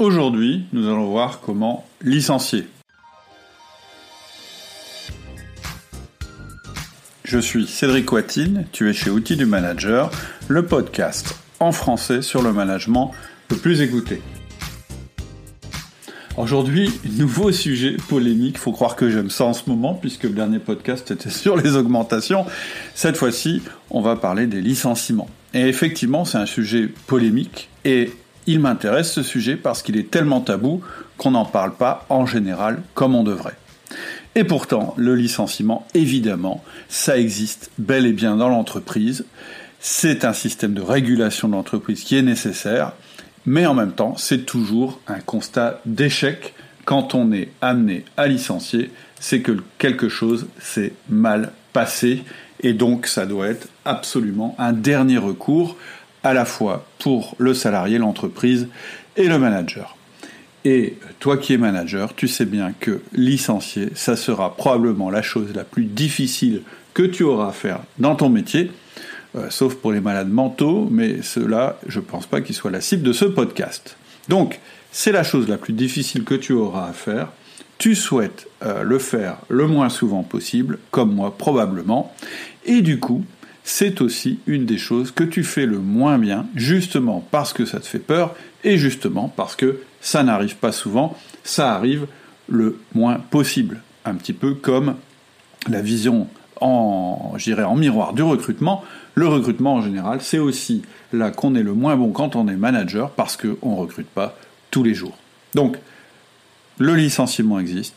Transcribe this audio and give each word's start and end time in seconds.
Aujourd'hui, 0.00 0.64
nous 0.72 0.88
allons 0.88 1.10
voir 1.10 1.40
comment 1.40 1.84
licencier. 2.00 2.64
Je 7.22 7.38
suis 7.38 7.66
Cédric 7.66 8.10
Watine, 8.10 8.64
tu 8.72 8.88
es 8.88 8.94
chez 8.94 9.10
Outils 9.10 9.36
du 9.36 9.44
Manager, 9.44 10.10
le 10.48 10.64
podcast 10.64 11.38
en 11.58 11.70
français 11.70 12.22
sur 12.22 12.40
le 12.40 12.50
management 12.54 13.10
le 13.50 13.56
plus 13.56 13.82
écouté. 13.82 14.22
Aujourd'hui, 16.38 16.90
nouveau 17.18 17.52
sujet 17.52 17.98
polémique, 18.08 18.56
faut 18.56 18.72
croire 18.72 18.96
que 18.96 19.10
j'aime 19.10 19.28
ça 19.28 19.44
en 19.44 19.52
ce 19.52 19.68
moment 19.68 19.92
puisque 19.92 20.22
le 20.22 20.30
dernier 20.30 20.60
podcast 20.60 21.10
était 21.10 21.28
sur 21.28 21.58
les 21.58 21.76
augmentations. 21.76 22.46
Cette 22.94 23.18
fois-ci, 23.18 23.60
on 23.90 24.00
va 24.00 24.16
parler 24.16 24.46
des 24.46 24.62
licenciements. 24.62 25.28
Et 25.52 25.68
effectivement, 25.68 26.24
c'est 26.24 26.38
un 26.38 26.46
sujet 26.46 26.88
polémique 27.06 27.68
et 27.84 28.14
il 28.46 28.60
m'intéresse 28.60 29.12
ce 29.12 29.22
sujet 29.22 29.56
parce 29.56 29.82
qu'il 29.82 29.96
est 29.96 30.10
tellement 30.10 30.40
tabou 30.40 30.82
qu'on 31.16 31.32
n'en 31.32 31.44
parle 31.44 31.74
pas 31.74 32.06
en 32.08 32.26
général 32.26 32.82
comme 32.94 33.14
on 33.14 33.24
devrait. 33.24 33.56
Et 34.34 34.44
pourtant, 34.44 34.94
le 34.96 35.14
licenciement, 35.14 35.86
évidemment, 35.94 36.62
ça 36.88 37.18
existe 37.18 37.70
bel 37.78 38.06
et 38.06 38.12
bien 38.12 38.36
dans 38.36 38.48
l'entreprise. 38.48 39.24
C'est 39.80 40.24
un 40.24 40.32
système 40.32 40.74
de 40.74 40.82
régulation 40.82 41.48
de 41.48 41.54
l'entreprise 41.54 42.04
qui 42.04 42.16
est 42.16 42.22
nécessaire, 42.22 42.92
mais 43.46 43.66
en 43.66 43.74
même 43.74 43.92
temps, 43.92 44.16
c'est 44.16 44.46
toujours 44.46 45.00
un 45.08 45.20
constat 45.20 45.80
d'échec 45.86 46.54
quand 46.84 47.14
on 47.14 47.32
est 47.32 47.50
amené 47.60 48.04
à 48.16 48.26
licencier, 48.26 48.90
c'est 49.20 49.42
que 49.42 49.58
quelque 49.78 50.08
chose 50.08 50.46
s'est 50.58 50.92
mal 51.08 51.52
passé, 51.72 52.24
et 52.62 52.72
donc 52.72 53.06
ça 53.06 53.26
doit 53.26 53.48
être 53.48 53.68
absolument 53.84 54.54
un 54.58 54.72
dernier 54.72 55.18
recours 55.18 55.76
à 56.22 56.34
la 56.34 56.44
fois 56.44 56.86
pour 56.98 57.34
le 57.38 57.54
salarié, 57.54 57.98
l'entreprise 57.98 58.68
et 59.16 59.26
le 59.28 59.38
manager. 59.38 59.96
Et 60.64 60.96
toi 61.20 61.38
qui 61.38 61.54
es 61.54 61.58
manager, 61.58 62.14
tu 62.14 62.28
sais 62.28 62.44
bien 62.44 62.74
que 62.78 63.00
licencier, 63.12 63.90
ça 63.94 64.16
sera 64.16 64.54
probablement 64.56 65.10
la 65.10 65.22
chose 65.22 65.52
la 65.54 65.64
plus 65.64 65.84
difficile 65.84 66.62
que 66.92 67.02
tu 67.02 67.22
auras 67.22 67.48
à 67.48 67.52
faire 67.52 67.80
dans 67.98 68.14
ton 68.14 68.28
métier, 68.28 68.70
euh, 69.36 69.48
sauf 69.48 69.76
pour 69.76 69.92
les 69.92 70.00
malades 70.00 70.28
mentaux, 70.28 70.88
mais 70.90 71.22
cela, 71.22 71.78
je 71.86 72.00
ne 72.00 72.04
pense 72.04 72.26
pas 72.26 72.42
qu'il 72.42 72.54
soit 72.54 72.70
la 72.70 72.80
cible 72.80 73.02
de 73.02 73.12
ce 73.12 73.24
podcast. 73.24 73.96
Donc, 74.28 74.60
c'est 74.92 75.12
la 75.12 75.22
chose 75.22 75.48
la 75.48 75.56
plus 75.56 75.72
difficile 75.72 76.24
que 76.24 76.34
tu 76.34 76.52
auras 76.52 76.88
à 76.88 76.92
faire. 76.92 77.28
Tu 77.78 77.94
souhaites 77.94 78.46
euh, 78.62 78.82
le 78.82 78.98
faire 78.98 79.38
le 79.48 79.66
moins 79.66 79.88
souvent 79.88 80.24
possible, 80.24 80.78
comme 80.90 81.14
moi 81.14 81.38
probablement, 81.38 82.14
et 82.66 82.82
du 82.82 82.98
coup, 82.98 83.24
c'est 83.64 84.00
aussi 84.00 84.38
une 84.46 84.66
des 84.66 84.78
choses 84.78 85.10
que 85.10 85.24
tu 85.24 85.44
fais 85.44 85.66
le 85.66 85.78
moins 85.78 86.18
bien, 86.18 86.46
justement 86.54 87.24
parce 87.30 87.52
que 87.52 87.64
ça 87.64 87.80
te 87.80 87.86
fait 87.86 87.98
peur 87.98 88.34
et 88.64 88.78
justement 88.78 89.32
parce 89.34 89.56
que 89.56 89.80
ça 90.00 90.22
n'arrive 90.22 90.56
pas 90.56 90.72
souvent, 90.72 91.16
ça 91.44 91.74
arrive 91.74 92.06
le 92.48 92.78
moins 92.94 93.16
possible. 93.18 93.82
Un 94.04 94.14
petit 94.14 94.32
peu 94.32 94.54
comme 94.54 94.96
la 95.68 95.82
vision 95.82 96.26
en, 96.60 97.34
en 97.34 97.76
miroir 97.76 98.12
du 98.12 98.22
recrutement. 98.22 98.84
Le 99.14 99.26
recrutement 99.26 99.74
en 99.74 99.82
général, 99.82 100.20
c'est 100.22 100.38
aussi 100.38 100.82
là 101.12 101.30
qu'on 101.30 101.54
est 101.54 101.62
le 101.62 101.74
moins 101.74 101.96
bon 101.96 102.12
quand 102.12 102.36
on 102.36 102.48
est 102.48 102.56
manager 102.56 103.10
parce 103.10 103.36
qu'on 103.36 103.70
ne 103.70 103.76
recrute 103.76 104.08
pas 104.08 104.36
tous 104.70 104.82
les 104.82 104.94
jours. 104.94 105.18
Donc, 105.54 105.76
le 106.78 106.94
licenciement 106.94 107.58
existe, 107.58 107.94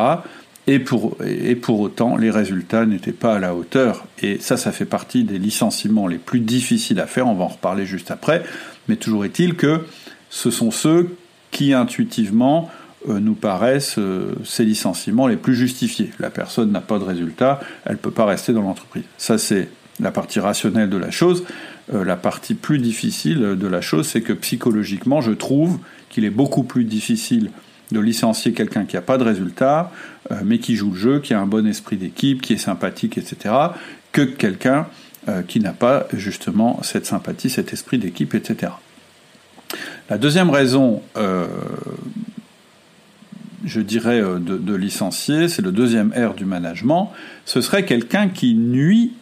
Et 0.66 0.80
pour, 0.80 1.18
et 1.26 1.56
pour 1.56 1.82
autant, 1.82 2.16
les 2.16 2.32
résultats 2.32 2.86
n'étaient 2.86 3.12
pas 3.12 3.36
à 3.36 3.40
la 3.40 3.54
hauteur. 3.54 4.06
Et 4.22 4.38
ça, 4.40 4.56
ça 4.56 4.72
fait 4.72 4.86
partie 4.86 5.26
des 5.26 5.38
licenciements 5.38 6.08
les 6.08 6.18
plus 6.18 6.40
difficiles 6.40 7.02
à 7.02 7.08
faire. 7.08 7.28
On 7.28 7.34
va 7.34 7.44
en 7.44 7.50
reparler 7.50 7.86
juste 7.86 8.12
après. 8.12 8.44
Mais 8.88 8.96
toujours 8.96 9.26
est-il 9.26 9.56
que 9.56 9.82
ce 10.30 10.52
sont 10.52 10.72
ceux 10.72 11.16
qui 11.52 11.74
intuitivement 11.74 12.72
euh, 13.10 13.20
nous 13.20 13.36
paraissent 13.36 13.98
euh, 13.98 14.34
ces 14.46 14.64
licenciements 14.64 15.28
les 15.28 15.36
plus 15.36 15.56
justifiés. 15.56 16.12
La 16.20 16.30
personne 16.30 16.72
n'a 16.72 16.82
pas 16.82 16.98
de 16.98 17.04
résultat, 17.04 17.60
elle 17.86 17.94
ne 17.94 17.98
peut 17.98 18.12
pas 18.12 18.26
rester 18.26 18.54
dans 18.54 18.62
l'entreprise. 18.62 19.04
Ça, 19.18 19.38
c'est 19.38 19.68
la 20.00 20.12
partie 20.12 20.40
rationnelle 20.40 20.90
de 20.90 20.98
la 20.98 21.12
chose. 21.12 21.44
La 21.92 22.16
partie 22.16 22.54
plus 22.54 22.80
difficile 22.80 23.42
de 23.42 23.68
la 23.68 23.82
chose, 23.82 24.08
c'est 24.08 24.22
que 24.22 24.32
psychologiquement, 24.32 25.20
je 25.20 25.34
trouve 25.34 25.80
qu'il 26.14 26.26
est 26.26 26.30
beaucoup 26.30 26.64
plus 26.64 26.84
difficile 26.84 27.52
de 27.92 28.00
licencier 28.00 28.54
quelqu'un 28.54 28.86
qui 28.86 28.96
n'a 28.96 29.02
pas 29.02 29.18
de 29.18 29.24
résultat, 29.24 29.92
mais 30.44 30.58
qui 30.58 30.76
joue 30.76 30.92
le 30.92 30.98
jeu, 30.98 31.20
qui 31.20 31.34
a 31.34 31.40
un 31.40 31.46
bon 31.46 31.68
esprit 31.68 31.98
d'équipe, 31.98 32.42
qui 32.42 32.54
est 32.54 32.58
sympathique, 32.58 33.18
etc., 33.18 33.54
que 34.12 34.22
quelqu'un 34.22 34.88
qui 35.48 35.60
n'a 35.60 35.74
pas 35.74 36.08
justement 36.14 36.82
cette 36.82 37.06
sympathie, 37.06 37.50
cet 37.50 37.72
esprit 37.72 38.00
d'équipe, 38.00 38.34
etc. 38.34 38.72
La 40.10 40.18
deuxième 40.18 40.50
raison 40.50 41.02
je 43.64 43.80
dirais, 43.80 44.22
euh, 44.22 44.40
de, 44.40 44.76
licencier, 44.76 45.48
c'est 45.48 45.62
le 45.62 45.72
deuxième 45.72 46.12
R 46.12 46.34
du 46.34 46.46
management, 46.46 47.12
ce 47.46 47.62
serait 47.62 47.86
quelqu'un 47.86 48.30
qui 48.30 48.56
nuit 48.56 49.14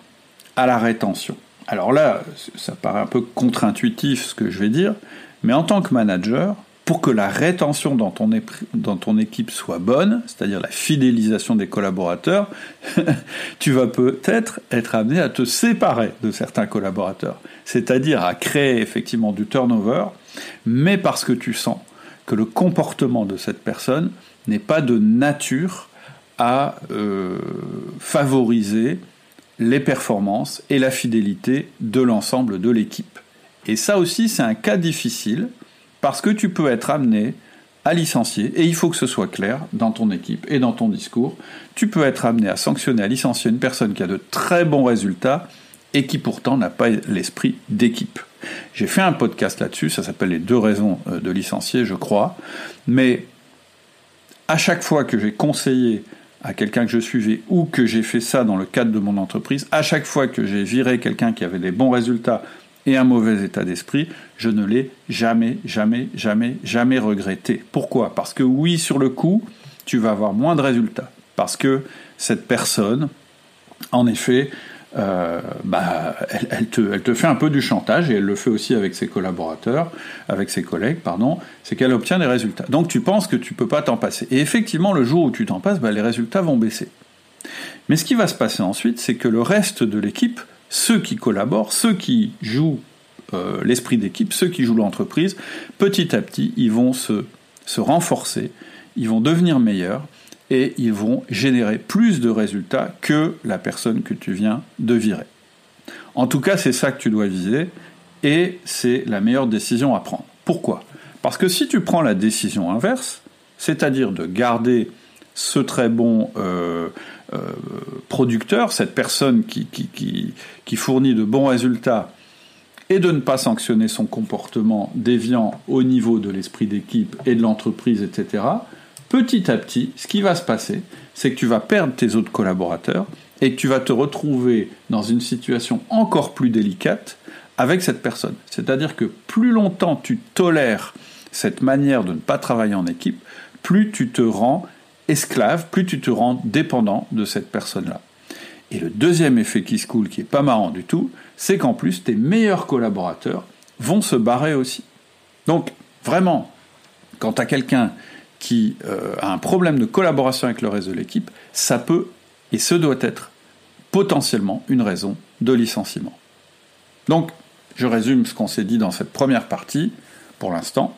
à 0.55 0.65
la 0.65 0.77
rétention. 0.77 1.37
Alors 1.67 1.93
là, 1.93 2.23
ça 2.55 2.73
paraît 2.73 3.01
un 3.01 3.05
peu 3.05 3.21
contre-intuitif 3.21 4.25
ce 4.25 4.35
que 4.35 4.49
je 4.49 4.59
vais 4.59 4.69
dire, 4.69 4.95
mais 5.43 5.53
en 5.53 5.63
tant 5.63 5.81
que 5.81 5.93
manager, 5.93 6.55
pour 6.85 6.99
que 6.99 7.11
la 7.11 7.29
rétention 7.29 7.95
dans 7.95 8.09
ton, 8.11 9.17
équipe 9.17 9.51
soit 9.51 9.79
bonne, 9.79 10.23
c'est-à-dire 10.25 10.59
la 10.59 10.69
fidélisation 10.69 11.55
des 11.55 11.67
collaborateurs, 11.67 12.49
tu 13.59 13.71
vas 13.71 13.87
peut-être 13.87 14.59
être 14.71 14.95
amené 14.95 15.19
à 15.19 15.29
te 15.29 15.45
séparer 15.45 16.11
de 16.23 16.31
certains 16.31 16.65
collaborateurs, 16.65 17.39
c'est-à-dire 17.65 18.23
à 18.23 18.33
créer 18.33 18.81
effectivement 18.81 19.31
du 19.31 19.45
turnover, 19.45 20.05
mais 20.65 20.97
parce 20.97 21.23
que 21.23 21.33
tu 21.33 21.53
sens 21.53 21.77
que 22.25 22.35
le 22.35 22.45
comportement 22.45 23.25
de 23.25 23.37
cette 23.37 23.63
personne 23.63 24.11
n'est 24.47 24.59
pas 24.59 24.81
de 24.81 24.97
nature 24.97 25.89
à 26.37 26.75
euh, 26.89 27.37
favoriser 27.99 28.99
les 29.59 29.79
performances 29.79 30.63
et 30.71 30.79
la 30.79 30.89
fidélité 30.89 31.69
de 31.79 32.01
l'ensemble 32.01 32.59
de 32.59 32.69
l'équipe. 32.71 33.19
Et 33.67 33.75
ça 33.75 33.99
aussi, 33.99 34.27
c'est 34.27 34.41
un 34.41 34.55
cas 34.55 34.77
difficile 34.77 35.49
parce 36.01 36.21
que 36.21 36.29
tu 36.29 36.49
peux 36.49 36.69
être 36.69 36.89
amené 36.89 37.33
à 37.83 37.93
licencier, 37.93 38.51
et 38.55 38.63
il 38.65 38.75
faut 38.75 38.89
que 38.89 38.95
ce 38.95 39.07
soit 39.07 39.27
clair 39.27 39.59
dans 39.73 39.91
ton 39.91 40.11
équipe 40.11 40.45
et 40.49 40.59
dans 40.59 40.71
ton 40.71 40.87
discours. 40.87 41.35
Tu 41.73 41.87
peux 41.87 42.03
être 42.03 42.25
amené 42.25 42.47
à 42.47 42.55
sanctionner, 42.55 43.01
à 43.01 43.07
licencier 43.07 43.49
une 43.49 43.57
personne 43.57 43.93
qui 43.93 44.03
a 44.03 44.07
de 44.07 44.19
très 44.29 44.65
bons 44.65 44.83
résultats 44.83 45.47
et 45.93 46.05
qui 46.05 46.19
pourtant 46.19 46.57
n'a 46.57 46.69
pas 46.69 46.89
l'esprit 46.89 47.55
d'équipe. 47.69 48.19
J'ai 48.73 48.87
fait 48.87 49.01
un 49.01 49.13
podcast 49.13 49.59
là-dessus, 49.59 49.89
ça 49.89 50.03
s'appelle 50.03 50.29
Les 50.29 50.39
deux 50.39 50.57
raisons 50.57 50.99
euh, 51.07 51.19
de 51.19 51.31
licencier, 51.31 51.85
je 51.85 51.95
crois, 51.95 52.37
mais 52.87 53.25
à 54.47 54.57
chaque 54.57 54.83
fois 54.83 55.03
que 55.03 55.17
j'ai 55.19 55.31
conseillé 55.31 56.03
à 56.43 56.53
quelqu'un 56.53 56.85
que 56.85 56.91
je 56.91 56.99
suivais 56.99 57.41
ou 57.49 57.65
que 57.65 57.85
j'ai 57.85 58.03
fait 58.03 58.19
ça 58.19 58.43
dans 58.43 58.57
le 58.57 58.65
cadre 58.65 58.91
de 58.91 58.99
mon 58.99 59.17
entreprise, 59.17 59.67
à 59.71 59.81
chaque 59.81 60.05
fois 60.05 60.27
que 60.27 60.45
j'ai 60.45 60.63
viré 60.63 60.99
quelqu'un 60.99 61.33
qui 61.33 61.43
avait 61.43 61.59
des 61.59 61.71
bons 61.71 61.89
résultats 61.89 62.43
et 62.85 62.97
un 62.97 63.03
mauvais 63.03 63.43
état 63.43 63.63
d'esprit, 63.63 64.07
je 64.37 64.49
ne 64.49 64.65
l'ai 64.65 64.91
jamais, 65.09 65.57
jamais, 65.65 66.07
jamais, 66.15 66.57
jamais 66.63 66.99
regretté. 66.99 67.63
Pourquoi? 67.71 68.15
Parce 68.15 68.33
que 68.33 68.43
oui, 68.43 68.79
sur 68.79 68.99
le 68.99 69.09
coup, 69.09 69.43
tu 69.85 69.97
vas 69.97 70.11
avoir 70.11 70.33
moins 70.33 70.55
de 70.55 70.61
résultats. 70.61 71.11
Parce 71.35 71.57
que 71.57 71.81
cette 72.17 72.47
personne, 72.47 73.09
en 73.91 74.07
effet, 74.07 74.51
euh, 74.97 75.39
bah, 75.63 76.15
elle, 76.49 76.67
te, 76.67 77.13
fait 77.13 77.27
un 77.27 77.35
peu 77.35 77.49
du 77.49 77.61
chantage 77.61 78.09
et 78.09 78.15
elle 78.15 78.25
le 78.25 78.35
fait 78.35 78.49
aussi 78.49 78.75
avec 78.75 78.93
ses 78.93 79.07
collaborateurs, 79.07 79.91
avec 80.27 80.49
ses 80.49 80.63
collègues, 80.63 80.99
pardon, 80.99 81.39
c'est 81.63 81.75
qu'elle 81.75 81.93
obtient 81.93 82.19
des 82.19 82.25
résultats. 82.25 82.65
Donc 82.67 82.87
tu 82.87 83.01
penses 83.01 83.27
que 83.27 83.37
tu 83.37 83.53
peux 83.53 83.67
pas 83.67 83.81
t'en 83.81 83.97
passer. 83.97 84.27
Et 84.31 84.39
effectivement, 84.39 84.93
le 84.93 85.03
jour 85.03 85.23
où 85.23 85.31
tu 85.31 85.45
t'en 85.45 85.59
passes, 85.59 85.79
bah, 85.79 85.91
les 85.91 86.01
résultats 86.01 86.41
vont 86.41 86.57
baisser. 86.57 86.89
Mais 87.89 87.95
ce 87.95 88.05
qui 88.05 88.15
va 88.15 88.27
se 88.27 88.35
passer 88.35 88.61
ensuite, 88.63 88.99
c'est 88.99 89.15
que 89.15 89.27
le 89.27 89.41
reste 89.41 89.83
de 89.83 89.97
l'équipe, 89.97 90.41
ceux 90.71 90.99
qui 90.99 91.17
collaborent, 91.17 91.73
ceux 91.73 91.93
qui 91.93 92.31
jouent 92.41 92.79
euh, 93.35 93.61
l'esprit 93.63 93.97
d'équipe, 93.97 94.33
ceux 94.33 94.47
qui 94.47 94.63
jouent 94.63 94.75
l'entreprise, 94.75 95.35
petit 95.77 96.15
à 96.15 96.21
petit, 96.21 96.53
ils 96.57 96.71
vont 96.71 96.93
se, 96.93 97.25
se 97.65 97.81
renforcer, 97.81 98.51
ils 98.95 99.09
vont 99.09 99.21
devenir 99.21 99.59
meilleurs, 99.59 100.07
et 100.49 100.73
ils 100.77 100.91
vont 100.91 101.23
générer 101.29 101.77
plus 101.77 102.19
de 102.19 102.29
résultats 102.29 102.93
que 103.01 103.35
la 103.45 103.57
personne 103.57 104.01
que 104.01 104.13
tu 104.13 104.33
viens 104.33 104.63
de 104.79 104.93
virer. 104.93 105.23
En 106.13 106.27
tout 106.27 106.41
cas, 106.41 106.57
c'est 106.57 106.73
ça 106.73 106.91
que 106.91 107.01
tu 107.01 107.09
dois 107.09 107.27
viser 107.27 107.69
et 108.23 108.59
c'est 108.65 109.05
la 109.07 109.21
meilleure 109.21 109.47
décision 109.47 109.95
à 109.95 110.01
prendre. 110.01 110.25
Pourquoi? 110.43 110.83
Parce 111.21 111.37
que 111.37 111.47
si 111.47 111.69
tu 111.69 111.79
prends 111.79 112.01
la 112.01 112.15
décision 112.15 112.69
inverse, 112.69 113.21
c'est-à-dire 113.57 114.11
de 114.11 114.25
garder 114.25 114.91
ce 115.33 115.59
très 115.59 115.89
bon 115.89 116.29
euh, 116.37 116.89
euh, 117.33 117.37
producteur, 118.09 118.71
cette 118.71 118.93
personne 118.93 119.43
qui, 119.43 119.65
qui, 119.65 120.75
fournit 120.75 121.15
de 121.15 121.23
bons 121.23 121.47
résultats, 121.47 122.11
et 122.89 122.99
de 122.99 123.11
ne 123.11 123.19
pas 123.19 123.37
sanctionner 123.37 123.87
son 123.87 124.05
comportement 124.05 124.91
déviant 124.95 125.61
au 125.69 125.83
niveau 125.83 126.19
de 126.19 126.29
l'esprit 126.29 126.67
d'équipe 126.67 127.15
et 127.25 127.35
de 127.35 127.41
l'entreprise, 127.41 128.03
etc., 128.03 128.43
petit 129.07 129.49
à 129.49 129.57
petit, 129.57 129.91
ce 129.95 130.07
qui 130.07 130.21
va 130.21 130.35
se 130.35 130.41
passer, 130.41 130.81
c'est 131.13 131.31
que 131.31 131.37
tu 131.37 131.45
vas 131.45 131.61
perdre 131.61 131.93
tes 131.93 132.15
autres 132.15 132.31
collaborateurs 132.31 133.05
et 133.39 133.53
que 133.53 133.59
tu 133.59 133.67
vas 133.67 133.79
te 133.79 133.91
retrouver 133.91 134.69
dans 134.89 135.01
une 135.01 135.21
situation 135.21 135.81
encore 135.89 136.33
plus 136.33 136.49
délicate 136.49 137.17
avec 137.57 137.81
cette 137.81 138.01
personne. 138.01 138.35
C'est-à-dire 138.49 138.95
que 138.95 139.05
plus 139.05 139.51
longtemps 139.51 139.95
tu 139.95 140.17
tolères 140.33 140.93
cette 141.31 141.61
manière 141.61 142.03
de 142.03 142.13
ne 142.13 142.19
pas 142.19 142.37
travailler 142.37 142.75
en 142.75 142.85
équipe, 142.87 143.21
plus 143.63 143.91
tu 143.91 144.09
te 144.09 144.21
rends 144.21 144.67
esclave, 145.07 145.67
plus 145.71 145.85
tu 145.85 145.99
te 145.99 146.11
rends 146.11 146.41
dépendant 146.43 147.07
de 147.11 147.25
cette 147.25 147.51
personne-là. 147.51 148.01
Et 148.71 148.79
le 148.79 148.89
deuxième 148.89 149.37
effet 149.37 149.63
qui 149.63 149.77
se 149.77 149.87
coule, 149.87 150.07
qui 150.07 150.21
est 150.21 150.25
pas 150.25 150.41
marrant 150.41 150.69
du 150.69 150.83
tout, 150.83 151.11
c'est 151.35 151.57
qu'en 151.57 151.73
plus 151.73 152.03
tes 152.03 152.15
meilleurs 152.15 152.67
collaborateurs 152.67 153.45
vont 153.79 154.01
se 154.01 154.15
barrer 154.15 154.53
aussi. 154.53 154.83
Donc 155.47 155.71
vraiment, 156.03 156.51
quand 157.19 157.33
tu 157.33 157.41
as 157.41 157.45
quelqu'un 157.45 157.91
qui 158.39 158.77
euh, 158.85 159.15
a 159.19 159.31
un 159.31 159.37
problème 159.37 159.77
de 159.77 159.85
collaboration 159.85 160.47
avec 160.47 160.61
le 160.61 160.69
reste 160.69 160.87
de 160.87 160.93
l'équipe, 160.93 161.29
ça 161.51 161.77
peut 161.77 162.07
et 162.51 162.57
ce 162.57 162.75
doit 162.75 162.95
être 163.01 163.31
potentiellement 163.91 164.63
une 164.67 164.81
raison 164.81 165.15
de 165.41 165.53
licenciement. 165.53 166.17
Donc, 167.07 167.31
je 167.75 167.87
résume 167.87 168.25
ce 168.25 168.33
qu'on 168.33 168.47
s'est 168.47 168.63
dit 168.63 168.77
dans 168.77 168.91
cette 168.91 169.11
première 169.11 169.47
partie, 169.47 169.91
pour 170.39 170.51
l'instant. 170.51 170.95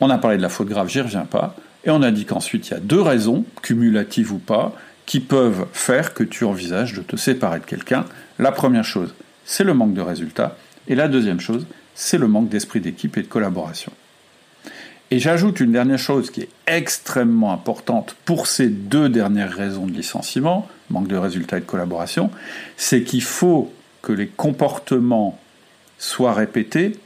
On 0.00 0.10
a 0.10 0.18
parlé 0.18 0.36
de 0.36 0.42
la 0.42 0.48
faute 0.48 0.68
grave, 0.68 0.88
j'y 0.88 1.00
reviens 1.00 1.24
pas, 1.24 1.56
et 1.88 1.90
on 1.90 2.02
a 2.02 2.10
dit 2.10 2.26
qu'ensuite 2.26 2.68
il 2.68 2.74
y 2.74 2.76
a 2.76 2.80
deux 2.80 3.00
raisons, 3.00 3.44
cumulatives 3.62 4.32
ou 4.32 4.38
pas, 4.38 4.74
qui 5.06 5.20
peuvent 5.20 5.66
faire 5.72 6.12
que 6.12 6.22
tu 6.22 6.44
envisages 6.44 6.92
de 6.92 7.00
te 7.00 7.16
séparer 7.16 7.60
de 7.60 7.64
quelqu'un. 7.64 8.04
La 8.38 8.52
première 8.52 8.84
chose, 8.84 9.14
c'est 9.46 9.64
le 9.64 9.72
manque 9.72 9.94
de 9.94 10.02
résultats, 10.02 10.56
et 10.86 10.94
la 10.94 11.08
deuxième 11.08 11.40
chose, 11.40 11.66
c'est 11.94 12.18
le 12.18 12.28
manque 12.28 12.50
d'esprit 12.50 12.80
d'équipe 12.80 13.16
et 13.16 13.22
de 13.22 13.26
collaboration. 13.26 13.90
Et 15.10 15.18
j'ajoute 15.18 15.60
une 15.60 15.72
dernière 15.72 15.98
chose 15.98 16.30
qui 16.30 16.42
est 16.42 16.48
extrêmement 16.66 17.54
importante 17.54 18.14
pour 18.26 18.46
ces 18.46 18.68
deux 18.68 19.08
dernières 19.08 19.52
raisons 19.52 19.86
de 19.86 19.92
licenciement, 19.92 20.68
manque 20.90 21.08
de 21.08 21.16
résultats 21.16 21.56
et 21.56 21.60
de 21.60 21.64
collaboration, 21.64 22.30
c'est 22.76 23.02
qu'il 23.02 23.22
faut 23.22 23.72
que 24.02 24.12
les 24.12 24.26
comportements 24.26 25.38
soient 25.98 26.34
répétés 26.34 26.98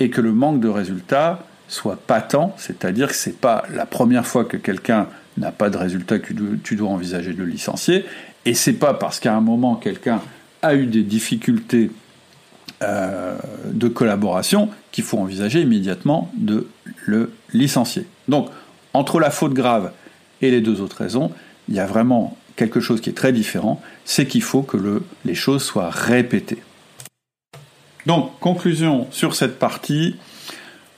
et 0.00 0.08
que 0.08 0.22
le 0.22 0.32
manque 0.32 0.60
de 0.60 0.68
résultats 0.68 1.46
soit 1.68 1.96
patent, 1.96 2.52
c'est-à-dire 2.56 3.08
que 3.08 3.14
ce 3.14 3.30
n'est 3.30 3.36
pas 3.36 3.64
la 3.72 3.86
première 3.86 4.26
fois 4.26 4.44
que 4.44 4.56
quelqu'un 4.56 5.08
n'a 5.36 5.52
pas 5.52 5.70
de 5.70 5.76
résultats 5.76 6.18
que 6.18 6.32
tu 6.62 6.76
dois 6.76 6.90
envisager 6.90 7.32
de 7.32 7.38
le 7.38 7.46
licencier, 7.46 8.04
et 8.44 8.54
c'est 8.54 8.74
pas 8.74 8.94
parce 8.94 9.20
qu'à 9.20 9.34
un 9.34 9.40
moment 9.40 9.74
quelqu'un 9.74 10.20
a 10.62 10.74
eu 10.74 10.86
des 10.86 11.02
difficultés 11.02 11.90
euh, 12.82 13.36
de 13.66 13.88
collaboration 13.88 14.68
qu'il 14.92 15.04
faut 15.04 15.18
envisager 15.18 15.60
immédiatement 15.60 16.30
de 16.36 16.68
le 17.06 17.32
licencier. 17.52 18.06
Donc, 18.28 18.48
entre 18.92 19.20
la 19.20 19.30
faute 19.30 19.54
grave 19.54 19.92
et 20.42 20.50
les 20.50 20.60
deux 20.60 20.80
autres 20.80 20.96
raisons, 20.98 21.30
il 21.68 21.74
y 21.74 21.80
a 21.80 21.86
vraiment 21.86 22.36
quelque 22.56 22.80
chose 22.80 23.00
qui 23.00 23.10
est 23.10 23.14
très 23.14 23.32
différent, 23.32 23.80
c'est 24.04 24.26
qu'il 24.26 24.42
faut 24.42 24.62
que 24.62 24.76
le, 24.76 25.02
les 25.24 25.34
choses 25.34 25.62
soient 25.62 25.90
répétées. 25.90 26.62
Donc, 28.06 28.38
conclusion 28.40 29.06
sur 29.10 29.34
cette 29.34 29.58
partie, 29.58 30.16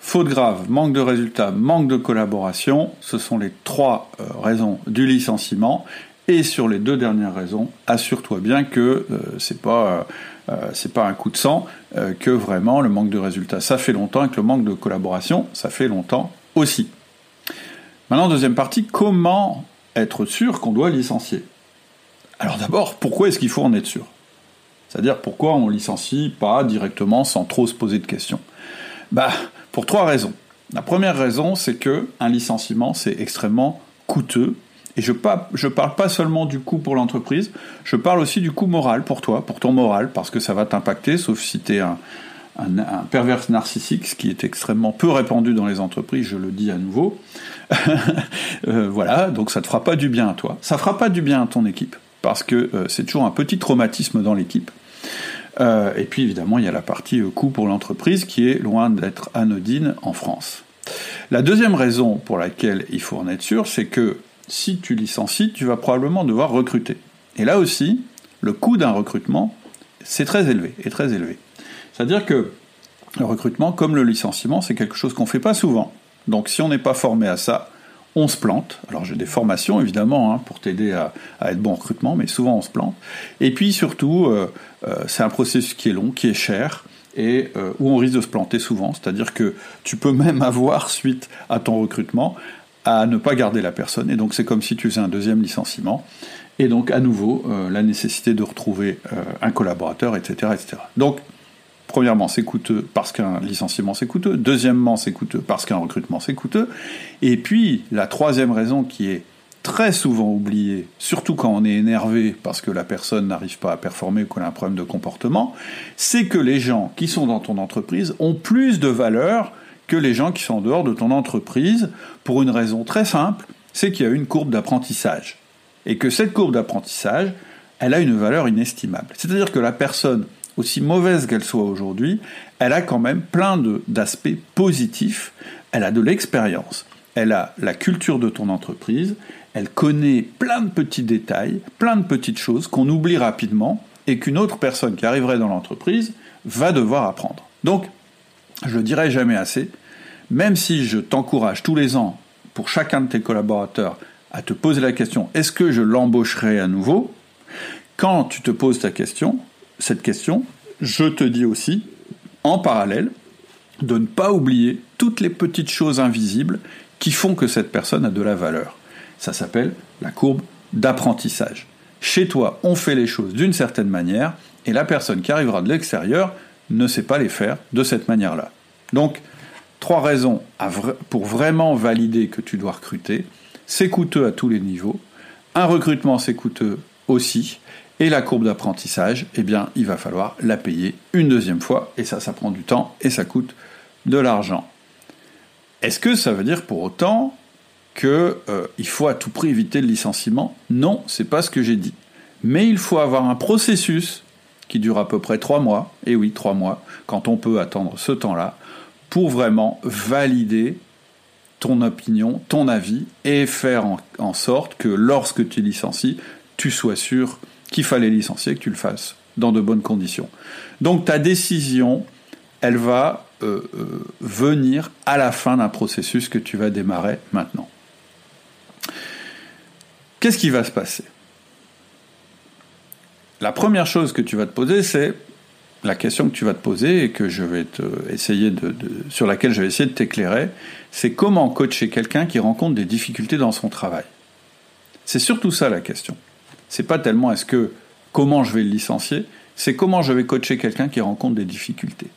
faute 0.06 0.28
grave, 0.28 0.70
manque 0.70 0.92
de 0.92 1.00
résultats, 1.00 1.50
manque 1.50 1.88
de 1.88 1.96
collaboration, 1.96 2.92
ce 3.00 3.18
sont 3.18 3.38
les 3.38 3.52
trois 3.64 4.12
euh, 4.20 4.24
raisons 4.40 4.78
du 4.86 5.04
licenciement. 5.04 5.84
Et 6.28 6.44
sur 6.44 6.68
les 6.68 6.78
deux 6.78 6.96
dernières 6.96 7.34
raisons, 7.34 7.70
assure-toi 7.88 8.38
bien 8.38 8.62
que 8.62 9.04
euh, 9.10 9.18
c'est 9.40 9.60
pas 9.60 10.06
euh, 10.48 10.54
c'est 10.72 10.92
pas 10.92 11.08
un 11.08 11.12
coup 11.12 11.30
de 11.30 11.36
sang, 11.36 11.66
euh, 11.96 12.12
que 12.18 12.30
vraiment 12.30 12.80
le 12.80 12.88
manque 12.88 13.10
de 13.10 13.18
résultats 13.18 13.60
ça 13.60 13.78
fait 13.78 13.92
longtemps 13.92 14.24
et 14.24 14.28
que 14.28 14.36
le 14.36 14.44
manque 14.44 14.62
de 14.62 14.74
collaboration 14.74 15.48
ça 15.52 15.70
fait 15.70 15.88
longtemps 15.88 16.30
aussi. 16.54 16.88
Maintenant 18.08 18.28
deuxième 18.28 18.54
partie, 18.54 18.84
comment 18.84 19.64
être 19.96 20.24
sûr 20.24 20.60
qu'on 20.60 20.72
doit 20.72 20.90
licencier? 20.90 21.42
Alors 22.38 22.58
d'abord, 22.58 22.94
pourquoi 22.94 23.26
est-ce 23.26 23.40
qu'il 23.40 23.48
faut 23.48 23.64
en 23.64 23.72
être 23.72 23.86
sûr? 23.86 24.06
C'est-à-dire 24.88 25.18
pourquoi 25.20 25.56
on 25.56 25.68
licencie 25.68 26.32
pas 26.38 26.62
directement 26.62 27.24
sans 27.24 27.42
trop 27.42 27.66
se 27.66 27.74
poser 27.74 27.98
de 27.98 28.06
questions? 28.06 28.38
Bah 29.10 29.30
pour 29.76 29.84
trois 29.84 30.06
raisons. 30.06 30.32
La 30.72 30.80
première 30.80 31.18
raison, 31.18 31.54
c'est 31.54 31.74
que 31.74 32.08
un 32.18 32.30
licenciement 32.30 32.94
c'est 32.94 33.20
extrêmement 33.20 33.78
coûteux 34.06 34.54
et 34.96 35.02
je 35.02 35.12
ne 35.12 35.68
parle 35.68 35.94
pas 35.96 36.08
seulement 36.08 36.46
du 36.46 36.60
coût 36.60 36.78
pour 36.78 36.94
l'entreprise, 36.94 37.50
je 37.84 37.96
parle 37.96 38.20
aussi 38.20 38.40
du 38.40 38.52
coût 38.52 38.68
moral 38.68 39.02
pour 39.02 39.20
toi, 39.20 39.44
pour 39.44 39.60
ton 39.60 39.72
moral, 39.72 40.12
parce 40.14 40.30
que 40.30 40.40
ça 40.40 40.54
va 40.54 40.64
t'impacter, 40.64 41.18
sauf 41.18 41.42
si 41.42 41.60
tu 41.60 41.74
es 41.74 41.80
un, 41.80 41.98
un, 42.58 43.04
pervers 43.10 43.50
narcissique, 43.50 44.06
ce 44.06 44.14
qui 44.14 44.30
est 44.30 44.44
extrêmement 44.44 44.92
peu 44.92 45.10
répandu 45.10 45.52
dans 45.52 45.66
les 45.66 45.78
entreprises, 45.78 46.24
je 46.24 46.38
le 46.38 46.52
dis 46.52 46.70
à 46.70 46.78
nouveau. 46.78 47.20
Euh, 48.68 48.88
voilà, 48.88 49.28
donc 49.28 49.50
ça 49.50 49.60
ne 49.60 49.62
te 49.62 49.68
fera 49.68 49.84
pas 49.84 49.94
du 49.94 50.08
bien 50.08 50.28
à 50.28 50.32
toi. 50.32 50.56
Ça 50.62 50.76
ne 50.76 50.80
fera 50.80 50.96
pas 50.96 51.10
du 51.10 51.20
bien 51.20 51.42
à 51.42 51.46
ton 51.46 51.66
équipe, 51.66 51.94
parce 52.22 52.42
que 52.42 52.70
euh, 52.72 52.86
c'est 52.88 53.04
toujours 53.04 53.26
un 53.26 53.30
petit 53.30 53.58
traumatisme 53.58 54.22
dans 54.22 54.32
l'équipe. 54.32 54.70
Euh, 55.60 55.94
et 55.96 56.04
puis 56.04 56.22
évidemment, 56.22 56.58
il 56.58 56.64
y 56.64 56.68
a 56.68 56.72
la 56.72 56.82
partie 56.82 57.20
coût 57.34 57.50
pour 57.50 57.66
l'entreprise 57.66 58.24
qui 58.24 58.48
est 58.48 58.58
loin 58.58 58.90
d'être 58.90 59.30
anodine 59.34 59.94
en 60.02 60.12
France. 60.12 60.64
La 61.30 61.42
deuxième 61.42 61.74
raison 61.74 62.16
pour 62.16 62.38
laquelle 62.38 62.86
il 62.90 63.00
faut 63.00 63.16
en 63.16 63.28
être 63.28 63.42
sûr, 63.42 63.66
c'est 63.66 63.86
que 63.86 64.18
si 64.48 64.78
tu 64.78 64.94
licencies, 64.94 65.52
tu 65.52 65.64
vas 65.64 65.76
probablement 65.76 66.24
devoir 66.24 66.50
recruter. 66.50 66.96
Et 67.36 67.44
là 67.44 67.58
aussi, 67.58 68.02
le 68.40 68.52
coût 68.52 68.76
d'un 68.76 68.92
recrutement, 68.92 69.54
c'est 70.04 70.24
très 70.24 70.48
élevé, 70.48 70.74
et 70.84 70.90
très 70.90 71.12
élevé. 71.12 71.38
C'est-à-dire 71.92 72.24
que 72.26 72.52
le 73.18 73.24
recrutement, 73.24 73.72
comme 73.72 73.96
le 73.96 74.04
licenciement, 74.04 74.60
c'est 74.60 74.74
quelque 74.74 74.94
chose 74.94 75.14
qu'on 75.14 75.24
ne 75.24 75.28
fait 75.28 75.40
pas 75.40 75.54
souvent. 75.54 75.92
Donc 76.28 76.48
si 76.48 76.62
on 76.62 76.68
n'est 76.68 76.78
pas 76.78 76.94
formé 76.94 77.26
à 77.26 77.36
ça, 77.36 77.70
on 78.14 78.28
se 78.28 78.36
plante. 78.36 78.80
Alors 78.88 79.04
j'ai 79.04 79.14
des 79.14 79.26
formations 79.26 79.80
évidemment 79.80 80.32
hein, 80.32 80.40
pour 80.44 80.58
t'aider 80.58 80.92
à, 80.92 81.12
être 81.42 81.60
bon 81.60 81.72
en 81.72 81.74
recrutement, 81.74 82.16
mais 82.16 82.26
souvent 82.26 82.56
on 82.56 82.62
se 82.62 82.70
plante. 82.70 82.94
Et 83.40 83.52
puis 83.52 83.72
surtout, 83.72 84.26
euh, 84.26 84.52
euh, 84.75 84.75
c'est 85.06 85.22
un 85.22 85.28
processus 85.28 85.74
qui 85.74 85.88
est 85.88 85.92
long, 85.92 86.10
qui 86.10 86.28
est 86.28 86.34
cher, 86.34 86.84
et 87.16 87.50
euh, 87.56 87.72
où 87.80 87.90
on 87.90 87.96
risque 87.96 88.14
de 88.14 88.20
se 88.20 88.28
planter 88.28 88.58
souvent. 88.58 88.92
C'est-à-dire 88.92 89.34
que 89.34 89.54
tu 89.82 89.96
peux 89.96 90.12
même 90.12 90.42
avoir, 90.42 90.90
suite 90.90 91.28
à 91.48 91.58
ton 91.58 91.80
recrutement, 91.80 92.36
à 92.84 93.06
ne 93.06 93.16
pas 93.16 93.34
garder 93.34 93.62
la 93.62 93.72
personne. 93.72 94.10
Et 94.10 94.16
donc 94.16 94.34
c'est 94.34 94.44
comme 94.44 94.62
si 94.62 94.76
tu 94.76 94.88
faisais 94.88 95.00
un 95.00 95.08
deuxième 95.08 95.42
licenciement. 95.42 96.04
Et 96.58 96.68
donc 96.68 96.90
à 96.90 97.00
nouveau, 97.00 97.44
euh, 97.48 97.68
la 97.70 97.82
nécessité 97.82 98.34
de 98.34 98.42
retrouver 98.42 98.98
euh, 99.12 99.22
un 99.42 99.50
collaborateur, 99.50 100.16
etc., 100.16 100.52
etc. 100.54 100.76
Donc 100.96 101.18
Premièrement, 101.88 102.26
c'est 102.26 102.42
coûteux 102.42 102.84
parce 102.94 103.12
qu'un 103.12 103.38
licenciement 103.38 103.94
c'est 103.94 104.08
coûteux. 104.08 104.36
Deuxièmement, 104.36 104.96
c'est 104.96 105.12
coûteux 105.12 105.38
parce 105.38 105.64
qu'un 105.64 105.76
recrutement 105.76 106.18
c'est 106.18 106.34
coûteux. 106.34 106.68
Et 107.22 107.36
puis, 107.36 107.84
la 107.92 108.08
troisième 108.08 108.50
raison 108.50 108.82
qui 108.82 109.08
est 109.08 109.22
très 109.66 109.90
souvent 109.90 110.32
oubliée, 110.32 110.86
surtout 111.00 111.34
quand 111.34 111.52
on 111.52 111.64
est 111.64 111.74
énervé 111.74 112.36
parce 112.40 112.60
que 112.60 112.70
la 112.70 112.84
personne 112.84 113.26
n'arrive 113.26 113.58
pas 113.58 113.72
à 113.72 113.76
performer 113.76 114.22
ou 114.22 114.26
qu'elle 114.26 114.44
a 114.44 114.46
un 114.46 114.52
problème 114.52 114.78
de 114.78 114.84
comportement, 114.84 115.56
c'est 115.96 116.26
que 116.26 116.38
les 116.38 116.60
gens 116.60 116.92
qui 116.94 117.08
sont 117.08 117.26
dans 117.26 117.40
ton 117.40 117.58
entreprise 117.58 118.14
ont 118.20 118.34
plus 118.34 118.78
de 118.78 118.86
valeur 118.86 119.50
que 119.88 119.96
les 119.96 120.14
gens 120.14 120.30
qui 120.30 120.44
sont 120.44 120.54
en 120.54 120.60
dehors 120.60 120.84
de 120.84 120.94
ton 120.94 121.10
entreprise 121.10 121.90
pour 122.22 122.42
une 122.42 122.50
raison 122.50 122.84
très 122.84 123.04
simple, 123.04 123.44
c'est 123.72 123.90
qu'il 123.90 124.06
y 124.06 124.08
a 124.08 124.12
une 124.12 124.26
courbe 124.26 124.50
d'apprentissage. 124.50 125.36
Et 125.84 125.98
que 125.98 126.10
cette 126.10 126.32
courbe 126.32 126.54
d'apprentissage, 126.54 127.32
elle 127.80 127.92
a 127.92 127.98
une 127.98 128.16
valeur 128.16 128.48
inestimable. 128.48 129.08
C'est-à-dire 129.16 129.50
que 129.50 129.58
la 129.58 129.72
personne, 129.72 130.26
aussi 130.56 130.80
mauvaise 130.80 131.26
qu'elle 131.26 131.42
soit 131.42 131.64
aujourd'hui, 131.64 132.20
elle 132.60 132.72
a 132.72 132.82
quand 132.82 133.00
même 133.00 133.20
plein 133.20 133.60
d'aspects 133.88 134.38
positifs, 134.54 135.32
elle 135.72 135.82
a 135.82 135.90
de 135.90 136.00
l'expérience, 136.00 136.86
elle 137.16 137.32
a 137.32 137.52
la 137.58 137.74
culture 137.74 138.20
de 138.20 138.28
ton 138.28 138.48
entreprise, 138.48 139.16
elle 139.56 139.70
connaît 139.70 140.20
plein 140.20 140.60
de 140.60 140.68
petits 140.68 141.02
détails, 141.02 141.60
plein 141.78 141.96
de 141.96 142.04
petites 142.04 142.36
choses 142.36 142.66
qu'on 142.66 142.86
oublie 142.90 143.16
rapidement 143.16 143.82
et 144.06 144.18
qu'une 144.18 144.36
autre 144.36 144.58
personne 144.58 144.96
qui 144.96 145.06
arriverait 145.06 145.38
dans 145.38 145.48
l'entreprise 145.48 146.12
va 146.44 146.72
devoir 146.72 147.04
apprendre. 147.04 147.48
Donc, 147.64 147.86
je 148.66 148.76
ne 148.76 148.82
dirai 148.82 149.10
jamais 149.10 149.34
assez, 149.34 149.70
même 150.30 150.56
si 150.56 150.84
je 150.84 150.98
t'encourage 150.98 151.62
tous 151.62 151.74
les 151.74 151.96
ans 151.96 152.20
pour 152.52 152.68
chacun 152.68 153.00
de 153.00 153.08
tes 153.08 153.22
collaborateurs 153.22 153.96
à 154.30 154.42
te 154.42 154.52
poser 154.52 154.82
la 154.82 154.92
question 154.92 155.30
est-ce 155.32 155.52
que 155.52 155.72
je 155.72 155.80
l'embaucherai 155.80 156.60
à 156.60 156.68
nouveau? 156.68 157.10
Quand 157.96 158.24
tu 158.24 158.42
te 158.42 158.50
poses 158.50 158.80
ta 158.80 158.90
question, 158.90 159.38
cette 159.78 160.02
question, 160.02 160.44
je 160.82 161.04
te 161.04 161.24
dis 161.24 161.46
aussi, 161.46 161.82
en 162.44 162.58
parallèle, 162.58 163.10
de 163.80 163.96
ne 163.96 164.04
pas 164.04 164.32
oublier 164.32 164.82
toutes 164.98 165.20
les 165.20 165.30
petites 165.30 165.70
choses 165.70 165.98
invisibles 165.98 166.60
qui 166.98 167.10
font 167.10 167.34
que 167.34 167.46
cette 167.46 167.72
personne 167.72 168.04
a 168.04 168.10
de 168.10 168.20
la 168.20 168.34
valeur. 168.34 168.76
Ça 169.18 169.32
s'appelle 169.32 169.72
la 170.02 170.10
courbe 170.10 170.42
d'apprentissage. 170.72 171.66
Chez 172.00 172.28
toi, 172.28 172.60
on 172.62 172.74
fait 172.74 172.94
les 172.94 173.06
choses 173.06 173.32
d'une 173.32 173.52
certaine 173.52 173.88
manière, 173.88 174.34
et 174.66 174.72
la 174.72 174.84
personne 174.84 175.22
qui 175.22 175.32
arrivera 175.32 175.62
de 175.62 175.68
l'extérieur 175.68 176.34
ne 176.70 176.86
sait 176.86 177.02
pas 177.02 177.18
les 177.18 177.28
faire 177.28 177.56
de 177.72 177.84
cette 177.84 178.08
manière-là. 178.08 178.50
Donc, 178.92 179.22
trois 179.80 180.02
raisons 180.02 180.42
pour 181.10 181.24
vraiment 181.24 181.74
valider 181.74 182.28
que 182.28 182.40
tu 182.40 182.56
dois 182.56 182.72
recruter. 182.72 183.24
C'est 183.66 183.88
coûteux 183.88 184.26
à 184.26 184.32
tous 184.32 184.48
les 184.48 184.60
niveaux. 184.60 185.00
Un 185.54 185.64
recrutement, 185.64 186.18
c'est 186.18 186.34
coûteux 186.34 186.78
aussi. 187.08 187.60
Et 187.98 188.10
la 188.10 188.20
courbe 188.20 188.44
d'apprentissage, 188.44 189.26
eh 189.36 189.42
bien, 189.42 189.70
il 189.74 189.86
va 189.86 189.96
falloir 189.96 190.36
la 190.40 190.56
payer 190.56 190.94
une 191.12 191.28
deuxième 191.28 191.60
fois. 191.60 191.92
Et 191.96 192.04
ça, 192.04 192.20
ça 192.20 192.32
prend 192.32 192.50
du 192.50 192.62
temps 192.62 192.94
et 193.00 193.10
ça 193.10 193.24
coûte 193.24 193.54
de 194.04 194.18
l'argent. 194.18 194.68
Est-ce 195.82 195.98
que 195.98 196.14
ça 196.14 196.32
veut 196.32 196.44
dire 196.44 196.62
pour 196.62 196.82
autant 196.82 197.36
qu'il 197.96 198.08
euh, 198.08 198.66
faut 198.84 199.08
à 199.08 199.14
tout 199.14 199.30
prix 199.30 199.48
éviter 199.48 199.80
le 199.80 199.86
licenciement 199.86 200.56
Non, 200.70 201.02
c'est 201.06 201.24
pas 201.24 201.42
ce 201.42 201.50
que 201.50 201.62
j'ai 201.62 201.76
dit. 201.76 201.94
Mais 202.44 202.68
il 202.68 202.78
faut 202.78 202.98
avoir 202.98 203.28
un 203.28 203.34
processus 203.34 204.22
qui 204.68 204.78
dure 204.78 204.98
à 204.98 205.08
peu 205.08 205.18
près 205.18 205.38
trois 205.38 205.60
mois, 205.60 205.94
et 206.06 206.16
oui, 206.16 206.32
trois 206.32 206.54
mois, 206.54 206.84
quand 207.06 207.28
on 207.28 207.36
peut 207.36 207.60
attendre 207.60 207.98
ce 207.98 208.12
temps-là, 208.12 208.58
pour 209.10 209.30
vraiment 209.30 209.80
valider 209.82 210.78
ton 211.60 211.80
opinion, 211.82 212.40
ton 212.48 212.68
avis, 212.68 213.06
et 213.24 213.46
faire 213.46 213.84
en, 214.18 214.34
sorte 214.34 214.76
que 214.76 214.88
lorsque 214.88 215.48
tu 215.48 215.62
licencies, 215.62 216.18
tu 216.56 216.70
sois 216.70 216.96
sûr 216.96 217.38
qu'il 217.70 217.84
fallait 217.84 218.10
licencier, 218.10 218.54
que 218.54 218.60
tu 218.60 218.70
le 218.70 218.76
fasses 218.76 219.16
dans 219.36 219.52
de 219.52 219.60
bonnes 219.60 219.82
conditions. 219.82 220.28
Donc 220.80 221.04
ta 221.04 221.18
décision, 221.18 222.04
elle 222.60 222.76
va 222.76 223.26
euh, 223.42 223.62
euh, 223.74 224.04
venir 224.20 224.90
à 225.06 225.16
la 225.16 225.32
fin 225.32 225.56
d'un 225.56 225.68
processus 225.68 226.28
que 226.28 226.38
tu 226.38 226.56
vas 226.56 226.70
démarrer 226.70 227.18
maintenant. 227.32 227.68
Qu'est-ce 230.20 230.38
qui 230.38 230.50
va 230.50 230.64
se 230.64 230.70
passer? 230.70 231.04
La 233.40 233.52
première 233.52 233.86
chose 233.86 234.12
que 234.12 234.22
tu 234.22 234.36
vas 234.36 234.46
te 234.46 234.52
poser, 234.52 234.82
c'est 234.82 235.14
la 235.84 235.94
question 235.94 236.28
que 236.28 236.34
tu 236.34 236.44
vas 236.44 236.54
te 236.54 236.62
poser 236.62 237.04
et 237.04 237.10
que 237.10 237.28
je 237.28 237.44
vais 237.44 237.64
te 237.64 237.82
essayer 238.10 238.50
de, 238.50 238.74
sur 239.10 239.26
laquelle 239.26 239.52
je 239.52 239.60
vais 239.60 239.68
essayer 239.68 239.88
de 239.88 239.94
t'éclairer, 239.94 240.48
c'est 240.90 241.12
comment 241.12 241.48
coacher 241.50 241.88
quelqu'un 241.90 242.26
qui 242.26 242.38
rencontre 242.38 242.74
des 242.74 242.86
difficultés 242.86 243.36
dans 243.36 243.52
son 243.52 243.68
travail? 243.68 244.04
C'est 245.04 245.18
surtout 245.18 245.50
ça 245.50 245.68
la 245.68 245.80
question. 245.80 246.16
C'est 246.68 246.82
pas 246.82 246.98
tellement 246.98 247.30
est-ce 247.30 247.44
que 247.44 247.72
comment 248.12 248.42
je 248.42 248.54
vais 248.54 248.62
le 248.62 248.70
licencier, 248.70 249.26
c'est 249.54 249.76
comment 249.76 250.02
je 250.02 250.12
vais 250.12 250.24
coacher 250.24 250.56
quelqu'un 250.58 250.88
qui 250.88 251.00
rencontre 251.00 251.34
des 251.34 251.44
difficultés. 251.44 252.08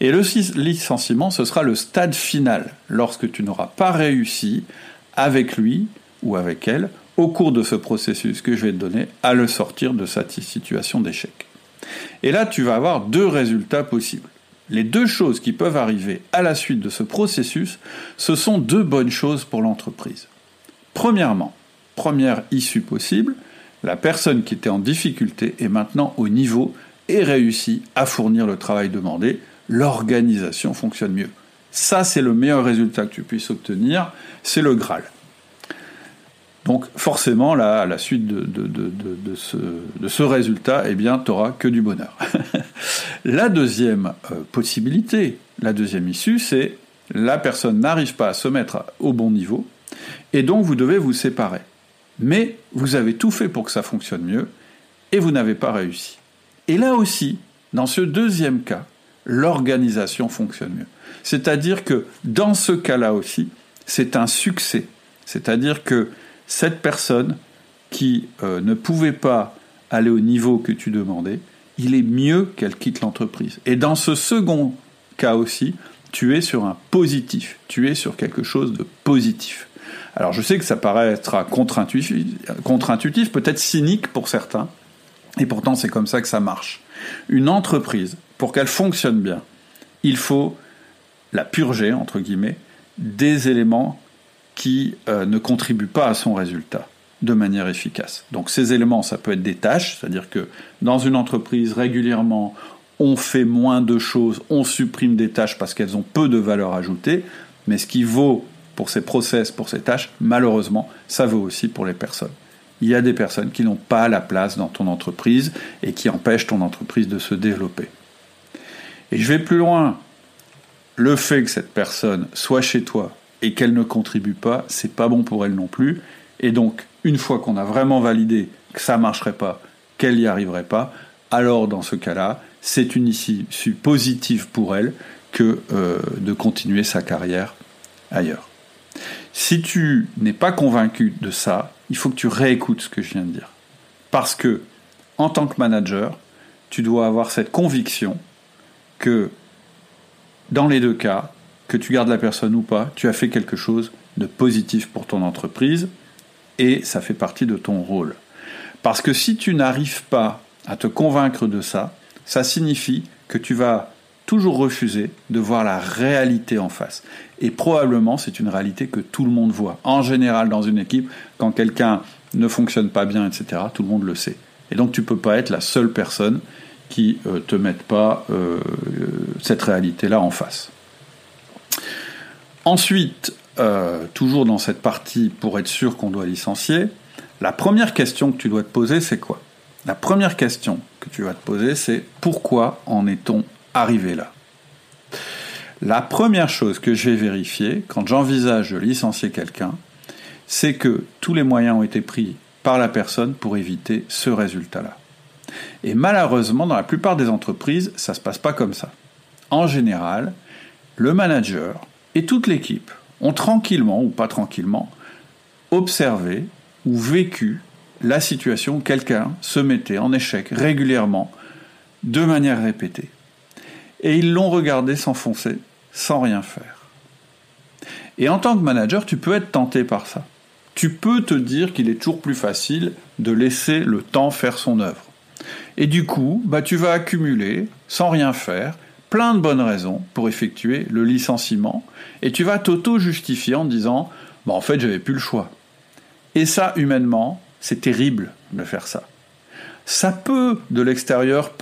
Et 0.00 0.10
le 0.10 0.22
licenciement, 0.58 1.30
ce 1.30 1.44
sera 1.44 1.62
le 1.62 1.74
stade 1.74 2.14
final, 2.14 2.74
lorsque 2.88 3.30
tu 3.30 3.42
n'auras 3.42 3.68
pas 3.76 3.92
réussi 3.92 4.64
avec 5.14 5.56
lui 5.56 5.86
ou 6.22 6.36
avec 6.36 6.66
elle, 6.66 6.88
au 7.16 7.28
cours 7.28 7.52
de 7.52 7.62
ce 7.62 7.74
processus 7.74 8.42
que 8.42 8.56
je 8.56 8.66
vais 8.66 8.72
te 8.72 8.78
donner, 8.78 9.06
à 9.22 9.34
le 9.34 9.46
sortir 9.46 9.94
de 9.94 10.06
cette 10.06 10.32
situation 10.32 11.00
d'échec. 11.00 11.46
Et 12.22 12.32
là, 12.32 12.46
tu 12.46 12.62
vas 12.62 12.76
avoir 12.76 13.02
deux 13.02 13.26
résultats 13.26 13.84
possibles. 13.84 14.28
Les 14.70 14.84
deux 14.84 15.06
choses 15.06 15.40
qui 15.40 15.52
peuvent 15.52 15.76
arriver 15.76 16.22
à 16.32 16.42
la 16.42 16.54
suite 16.54 16.80
de 16.80 16.88
ce 16.88 17.02
processus, 17.02 17.78
ce 18.16 18.34
sont 18.34 18.58
deux 18.58 18.82
bonnes 18.82 19.10
choses 19.10 19.44
pour 19.44 19.62
l'entreprise. 19.62 20.28
Premièrement, 20.94 21.54
première 21.96 22.42
issue 22.50 22.80
possible, 22.80 23.34
la 23.82 23.96
personne 23.96 24.42
qui 24.42 24.54
était 24.54 24.70
en 24.70 24.78
difficulté 24.78 25.54
est 25.58 25.68
maintenant 25.68 26.14
au 26.16 26.28
niveau 26.28 26.74
et 27.08 27.22
réussit 27.22 27.84
à 27.94 28.06
fournir 28.06 28.46
le 28.46 28.56
travail 28.56 28.88
demandé, 28.88 29.40
l'organisation 29.68 30.72
fonctionne 30.72 31.12
mieux. 31.12 31.30
Ça, 31.70 32.04
c'est 32.04 32.22
le 32.22 32.32
meilleur 32.32 32.64
résultat 32.64 33.04
que 33.04 33.14
tu 33.14 33.22
puisses 33.22 33.50
obtenir, 33.50 34.12
c'est 34.42 34.62
le 34.62 34.74
Graal. 34.74 35.04
Donc 36.64 36.86
forcément, 36.96 37.54
là, 37.54 37.82
à 37.82 37.86
la 37.86 37.98
suite 37.98 38.26
de, 38.26 39.34
ce, 39.36 40.22
résultat, 40.22 40.84
eh 40.88 40.94
bien, 40.94 41.18
tu 41.18 41.30
n'auras 41.30 41.52
que 41.52 41.68
du 41.68 41.82
bonheur. 41.82 42.16
la 43.24 43.48
deuxième 43.48 44.14
euh, 44.30 44.36
possibilité, 44.50 45.38
la 45.60 45.72
deuxième 45.72 46.08
issue, 46.08 46.38
c'est 46.38 46.78
la 47.12 47.36
personne 47.36 47.80
n'arrive 47.80 48.14
pas 48.14 48.28
à 48.28 48.34
se 48.34 48.48
mettre 48.48 48.84
au 48.98 49.12
bon 49.12 49.30
niveau, 49.30 49.66
et 50.32 50.42
donc 50.42 50.64
vous 50.64 50.74
devez 50.74 50.96
vous 50.96 51.12
séparer. 51.12 51.60
Mais 52.18 52.56
vous 52.72 52.94
avez 52.94 53.14
tout 53.14 53.30
fait 53.30 53.48
pour 53.48 53.64
que 53.64 53.70
ça 53.70 53.82
fonctionne 53.82 54.22
mieux, 54.22 54.48
et 55.12 55.18
vous 55.18 55.32
n'avez 55.32 55.54
pas 55.54 55.70
réussi. 55.70 56.18
Et 56.66 56.78
là 56.78 56.94
aussi, 56.94 57.38
dans 57.74 57.86
ce 57.86 58.00
deuxième 58.00 58.62
cas, 58.62 58.86
l'organisation 59.26 60.28
fonctionne 60.30 60.72
mieux. 60.78 60.86
C'est-à-dire 61.22 61.84
que 61.84 62.06
dans 62.24 62.54
ce 62.54 62.72
cas-là 62.72 63.12
aussi, 63.12 63.48
c'est 63.84 64.16
un 64.16 64.26
succès. 64.26 64.86
C'est-à-dire 65.26 65.84
que 65.84 66.08
cette 66.46 66.80
personne 66.80 67.36
qui 67.90 68.28
euh, 68.42 68.60
ne 68.60 68.74
pouvait 68.74 69.12
pas 69.12 69.56
aller 69.90 70.10
au 70.10 70.20
niveau 70.20 70.58
que 70.58 70.72
tu 70.72 70.90
demandais, 70.90 71.38
il 71.78 71.94
est 71.94 72.02
mieux 72.02 72.52
qu'elle 72.56 72.76
quitte 72.76 73.00
l'entreprise. 73.00 73.60
Et 73.66 73.76
dans 73.76 73.94
ce 73.94 74.14
second 74.14 74.74
cas 75.16 75.34
aussi, 75.34 75.74
tu 76.12 76.36
es 76.36 76.40
sur 76.40 76.64
un 76.64 76.76
positif, 76.90 77.58
tu 77.68 77.88
es 77.88 77.94
sur 77.94 78.16
quelque 78.16 78.42
chose 78.42 78.72
de 78.72 78.86
positif. 79.04 79.68
Alors 80.16 80.32
je 80.32 80.42
sais 80.42 80.58
que 80.58 80.64
ça 80.64 80.76
paraîtra 80.76 81.44
contre-intuitif, 81.44 83.32
peut-être 83.32 83.58
cynique 83.58 84.08
pour 84.08 84.28
certains, 84.28 84.68
et 85.38 85.46
pourtant 85.46 85.74
c'est 85.74 85.88
comme 85.88 86.06
ça 86.06 86.20
que 86.20 86.28
ça 86.28 86.40
marche. 86.40 86.80
Une 87.28 87.48
entreprise, 87.48 88.16
pour 88.38 88.52
qu'elle 88.52 88.68
fonctionne 88.68 89.20
bien, 89.20 89.42
il 90.02 90.16
faut 90.16 90.56
la 91.32 91.44
purger, 91.44 91.92
entre 91.92 92.20
guillemets, 92.20 92.56
des 92.98 93.48
éléments 93.48 94.00
qui 94.54 94.96
euh, 95.08 95.26
ne 95.26 95.38
contribuent 95.38 95.86
pas 95.86 96.06
à 96.06 96.14
son 96.14 96.34
résultat 96.34 96.88
de 97.22 97.32
manière 97.32 97.68
efficace. 97.68 98.24
Donc 98.32 98.50
ces 98.50 98.72
éléments, 98.72 99.02
ça 99.02 99.18
peut 99.18 99.32
être 99.32 99.42
des 99.42 99.54
tâches, 99.54 99.98
c'est-à-dire 99.98 100.28
que 100.28 100.48
dans 100.82 100.98
une 100.98 101.16
entreprise, 101.16 101.72
régulièrement, 101.72 102.54
on 103.00 103.16
fait 103.16 103.44
moins 103.44 103.80
de 103.80 103.98
choses, 103.98 104.42
on 104.50 104.62
supprime 104.62 105.16
des 105.16 105.30
tâches 105.30 105.58
parce 105.58 105.74
qu'elles 105.74 105.96
ont 105.96 106.04
peu 106.12 106.28
de 106.28 106.38
valeur 106.38 106.74
ajoutée, 106.74 107.24
mais 107.66 107.78
ce 107.78 107.86
qui 107.86 108.04
vaut 108.04 108.44
pour 108.76 108.90
ces 108.90 109.00
process, 109.00 109.50
pour 109.50 109.68
ces 109.68 109.80
tâches, 109.80 110.10
malheureusement, 110.20 110.88
ça 111.08 111.26
vaut 111.26 111.40
aussi 111.40 111.68
pour 111.68 111.86
les 111.86 111.94
personnes. 111.94 112.32
Il 112.80 112.88
y 112.88 112.94
a 112.94 113.02
des 113.02 113.12
personnes 113.12 113.50
qui 113.50 113.62
n'ont 113.62 113.76
pas 113.76 114.08
la 114.08 114.20
place 114.20 114.58
dans 114.58 114.68
ton 114.68 114.86
entreprise 114.88 115.52
et 115.82 115.92
qui 115.92 116.08
empêchent 116.08 116.46
ton 116.46 116.60
entreprise 116.60 117.08
de 117.08 117.18
se 117.18 117.34
développer. 117.34 117.88
Et 119.12 119.18
je 119.18 119.28
vais 119.28 119.38
plus 119.38 119.58
loin. 119.58 119.98
Le 120.96 121.16
fait 121.16 121.42
que 121.42 121.50
cette 121.50 121.72
personne 121.72 122.26
soit 122.34 122.60
chez 122.60 122.82
toi 122.82 123.16
et 123.44 123.52
qu'elle 123.52 123.74
ne 123.74 123.82
contribue 123.82 124.34
pas, 124.34 124.64
c'est 124.68 124.94
pas 124.94 125.08
bon 125.08 125.22
pour 125.22 125.44
elle 125.44 125.54
non 125.54 125.66
plus. 125.66 126.00
Et 126.40 126.50
donc, 126.50 126.86
une 127.04 127.18
fois 127.18 127.38
qu'on 127.38 127.58
a 127.58 127.64
vraiment 127.64 128.00
validé 128.00 128.48
que 128.72 128.80
ça 128.80 128.96
marcherait 128.96 129.34
pas, 129.34 129.60
qu'elle 129.98 130.16
n'y 130.16 130.26
arriverait 130.26 130.64
pas, 130.64 130.94
alors 131.30 131.68
dans 131.68 131.82
ce 131.82 131.94
cas-là, 131.94 132.42
c'est 132.62 132.96
une 132.96 133.06
issue 133.06 133.72
positive 133.72 134.48
pour 134.48 134.74
elle 134.74 134.94
que 135.30 135.60
euh, 135.72 135.98
de 136.16 136.32
continuer 136.32 136.84
sa 136.84 137.02
carrière 137.02 137.54
ailleurs. 138.10 138.48
Si 139.34 139.60
tu 139.60 140.08
n'es 140.16 140.32
pas 140.32 140.52
convaincu 140.52 141.12
de 141.20 141.30
ça, 141.30 141.72
il 141.90 141.96
faut 141.96 142.08
que 142.08 142.14
tu 142.14 142.28
réécoutes 142.28 142.80
ce 142.80 142.88
que 142.88 143.02
je 143.02 143.10
viens 143.10 143.24
de 143.24 143.32
dire. 143.32 143.50
Parce 144.10 144.34
que, 144.34 144.62
en 145.18 145.28
tant 145.28 145.46
que 145.46 145.56
manager, 145.58 146.18
tu 146.70 146.82
dois 146.82 147.06
avoir 147.06 147.30
cette 147.30 147.52
conviction 147.52 148.16
que 148.98 149.30
dans 150.50 150.68
les 150.68 150.80
deux 150.80 150.94
cas, 150.94 151.32
que 151.68 151.76
tu 151.76 151.92
gardes 151.92 152.08
la 152.08 152.18
personne 152.18 152.54
ou 152.54 152.62
pas, 152.62 152.90
tu 152.94 153.08
as 153.08 153.12
fait 153.12 153.28
quelque 153.28 153.56
chose 153.56 153.92
de 154.16 154.26
positif 154.26 154.88
pour 154.88 155.06
ton 155.06 155.22
entreprise 155.22 155.88
et 156.58 156.84
ça 156.84 157.00
fait 157.00 157.14
partie 157.14 157.46
de 157.46 157.56
ton 157.56 157.82
rôle. 157.82 158.14
Parce 158.82 159.00
que 159.00 159.12
si 159.12 159.36
tu 159.36 159.54
n'arrives 159.54 160.02
pas 160.04 160.42
à 160.66 160.76
te 160.76 160.86
convaincre 160.86 161.46
de 161.46 161.60
ça, 161.60 161.96
ça 162.26 162.44
signifie 162.44 163.04
que 163.28 163.38
tu 163.38 163.54
vas 163.54 163.94
toujours 164.26 164.56
refuser 164.56 165.10
de 165.30 165.38
voir 165.38 165.64
la 165.64 165.78
réalité 165.78 166.58
en 166.58 166.68
face. 166.68 167.02
Et 167.40 167.50
probablement, 167.50 168.16
c'est 168.16 168.40
une 168.40 168.48
réalité 168.48 168.86
que 168.86 169.00
tout 169.00 169.24
le 169.24 169.30
monde 169.30 169.52
voit. 169.52 169.78
En 169.84 170.02
général, 170.02 170.48
dans 170.48 170.62
une 170.62 170.78
équipe, 170.78 171.10
quand 171.36 171.52
quelqu'un 171.52 172.02
ne 172.32 172.48
fonctionne 172.48 172.88
pas 172.88 173.04
bien, 173.04 173.26
etc., 173.26 173.62
tout 173.72 173.82
le 173.82 173.88
monde 173.88 174.04
le 174.04 174.14
sait. 174.14 174.36
Et 174.70 174.76
donc, 174.76 174.92
tu 174.92 175.02
ne 175.02 175.06
peux 175.06 175.16
pas 175.16 175.36
être 175.36 175.50
la 175.50 175.60
seule 175.60 175.90
personne 175.92 176.40
qui 176.88 177.18
ne 177.24 177.32
euh, 177.32 177.40
te 177.40 177.56
mette 177.56 177.82
pas 177.82 178.24
euh, 178.30 178.60
cette 179.42 179.62
réalité-là 179.62 180.20
en 180.20 180.30
face. 180.30 180.70
Ensuite, 182.64 183.34
euh, 183.58 184.06
toujours 184.14 184.46
dans 184.46 184.58
cette 184.58 184.80
partie 184.80 185.28
pour 185.28 185.58
être 185.58 185.68
sûr 185.68 185.96
qu'on 185.96 186.10
doit 186.10 186.26
licencier, 186.26 186.86
la 187.40 187.52
première 187.52 187.94
question 187.94 188.32
que 188.32 188.38
tu 188.38 188.48
dois 188.48 188.62
te 188.62 188.68
poser, 188.68 189.00
c'est 189.00 189.18
quoi? 189.18 189.40
La 189.86 189.94
première 189.94 190.36
question 190.36 190.78
que 191.00 191.10
tu 191.10 191.22
vas 191.22 191.34
te 191.34 191.44
poser, 191.44 191.74
c'est 191.74 192.04
pourquoi 192.20 192.80
en 192.86 193.06
est-on 193.06 193.44
arrivé 193.74 194.14
là? 194.14 194.32
La 195.82 196.00
première 196.00 196.48
chose 196.48 196.78
que 196.78 196.94
je 196.94 197.10
vais 197.10 197.16
vérifier 197.16 197.84
quand 197.86 198.08
j'envisage 198.08 198.70
de 198.70 198.78
licencier 198.78 199.30
quelqu'un, 199.30 199.72
c'est 200.46 200.74
que 200.74 201.04
tous 201.20 201.34
les 201.34 201.42
moyens 201.42 201.76
ont 201.76 201.82
été 201.82 202.00
pris 202.00 202.36
par 202.62 202.78
la 202.78 202.88
personne 202.88 203.34
pour 203.34 203.58
éviter 203.58 204.06
ce 204.08 204.30
résultat-là. 204.30 204.96
Et 205.82 205.94
malheureusement, 205.94 206.66
dans 206.66 206.76
la 206.76 206.82
plupart 206.82 207.16
des 207.16 207.28
entreprises, 207.28 207.92
ça 207.96 208.12
ne 208.12 208.16
se 208.16 208.20
passe 208.20 208.38
pas 208.38 208.54
comme 208.54 208.72
ça. 208.72 208.90
En 209.50 209.66
général, 209.66 210.32
le 210.96 211.12
manager 211.12 211.86
et 212.14 212.26
toute 212.26 212.46
l'équipe 212.46 212.90
ont 213.20 213.32
tranquillement 213.32 214.02
ou 214.02 214.08
pas 214.08 214.28
tranquillement 214.28 214.90
observé 215.70 216.44
ou 216.86 216.98
vécu 216.98 217.60
la 218.02 218.20
situation 218.20 218.76
où 218.76 218.80
quelqu'un 218.80 219.32
se 219.40 219.60
mettait 219.60 219.98
en 219.98 220.12
échec 220.12 220.48
régulièrement, 220.50 221.30
de 222.02 222.24
manière 222.24 222.62
répétée. 222.62 223.08
Et 224.02 224.18
ils 224.18 224.32
l'ont 224.32 224.50
regardé 224.50 224.96
s'enfoncer 224.96 225.58
sans 225.92 226.20
rien 226.20 226.42
faire. 226.42 226.76
Et 228.18 228.28
en 228.28 228.38
tant 228.38 228.56
que 228.56 228.62
manager, 228.62 229.06
tu 229.06 229.16
peux 229.16 229.34
être 229.34 229.50
tenté 229.50 229.84
par 229.84 230.06
ça. 230.06 230.26
Tu 230.74 230.90
peux 230.90 231.22
te 231.22 231.34
dire 231.34 231.72
qu'il 231.72 231.88
est 231.88 231.94
toujours 231.94 232.20
plus 232.20 232.34
facile 232.34 232.92
de 233.18 233.32
laisser 233.32 233.80
le 233.80 234.02
temps 234.02 234.30
faire 234.30 234.58
son 234.58 234.80
œuvre. 234.80 235.04
Et 235.76 235.86
du 235.86 236.04
coup, 236.04 236.42
bah, 236.44 236.62
tu 236.62 236.76
vas 236.76 236.92
accumuler, 236.92 237.68
sans 237.88 238.10
rien 238.10 238.32
faire, 238.32 238.76
plein 239.14 239.34
de 239.34 239.38
bonnes 239.38 239.60
raisons 239.60 240.02
pour 240.12 240.28
effectuer 240.28 240.88
le 240.90 241.04
licenciement 241.04 241.84
et 242.20 242.32
tu 242.32 242.42
vas 242.42 242.58
t'auto-justifier 242.58 243.54
en 243.54 243.64
disant 243.64 244.10
bah, 244.44 244.54
en 244.54 244.60
fait 244.60 244.80
j'avais 244.80 244.98
plus 244.98 245.14
le 245.14 245.20
choix. 245.20 245.52
Et 246.34 246.46
ça, 246.46 246.72
humainement, 246.74 247.40
c'est 247.60 247.80
terrible 247.80 248.32
de 248.50 248.64
faire 248.64 248.88
ça. 248.88 249.04
Ça 249.86 250.10
peut, 250.10 250.58
de 250.72 250.82
l'extérieur, 250.82 251.52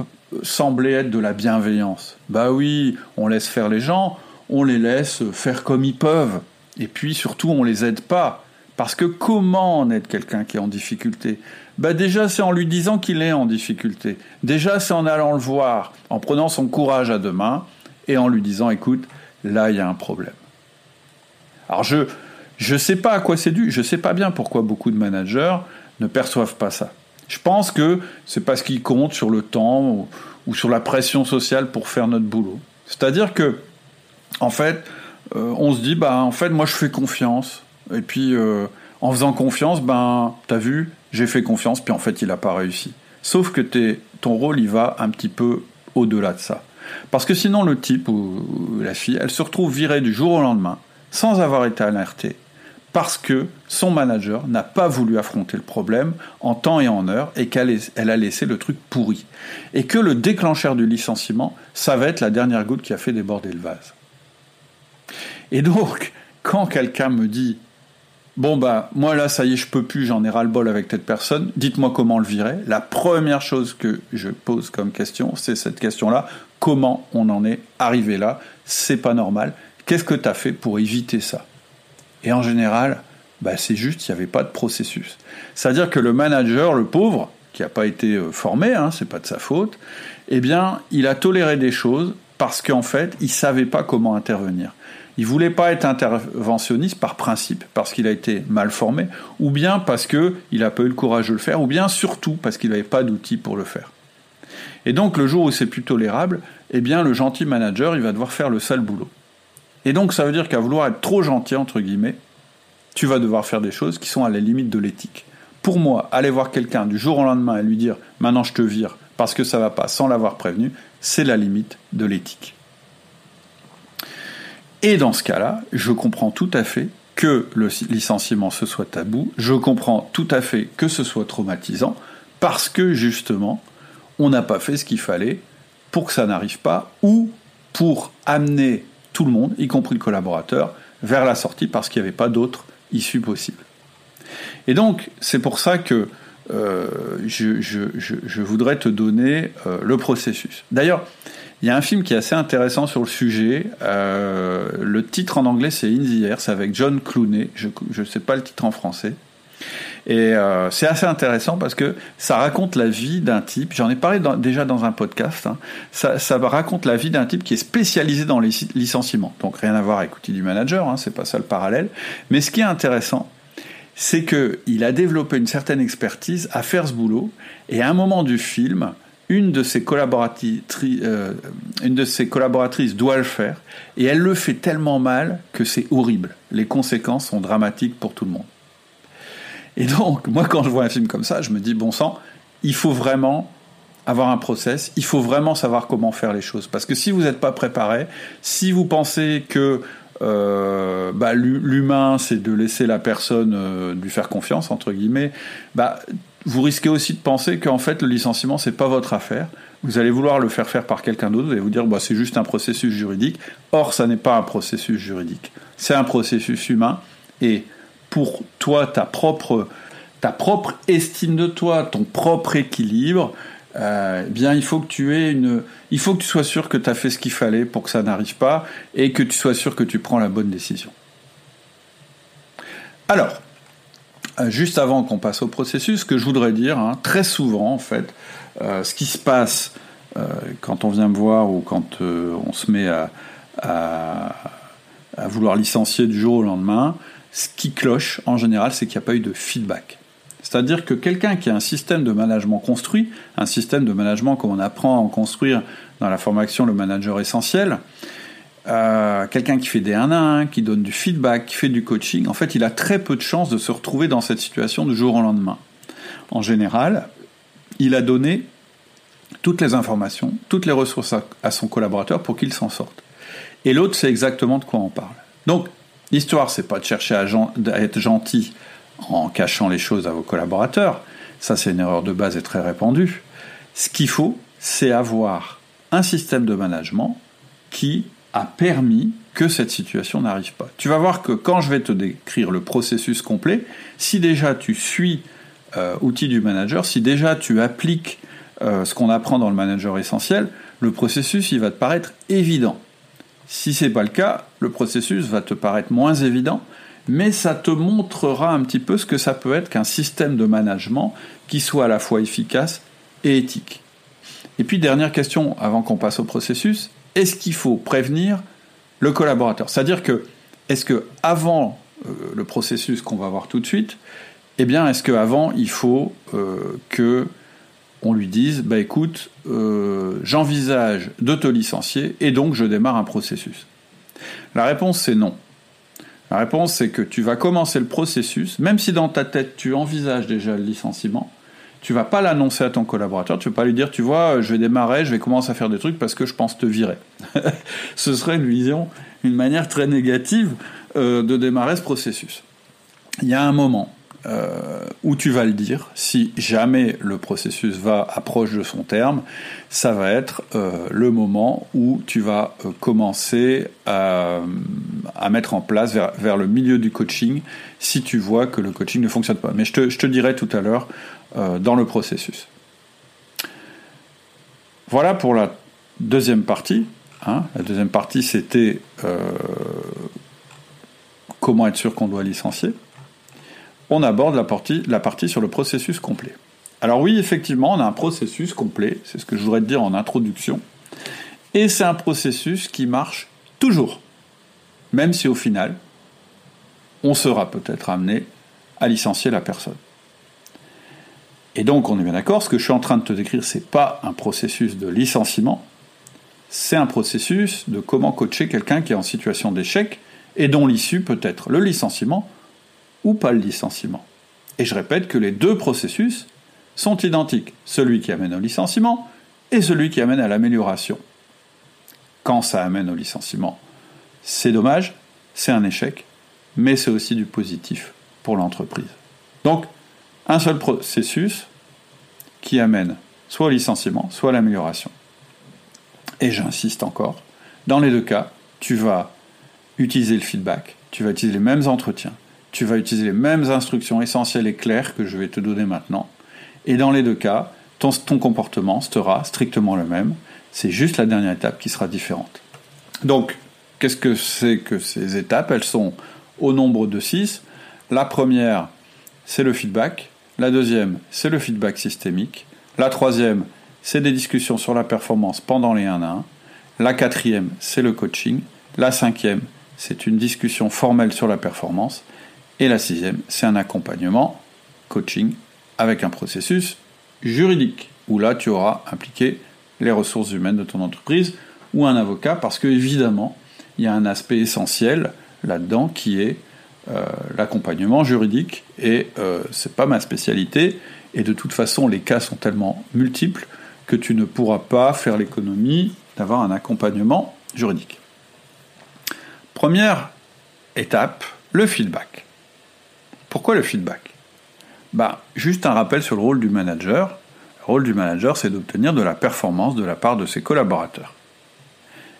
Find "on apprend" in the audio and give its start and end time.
254.50-254.96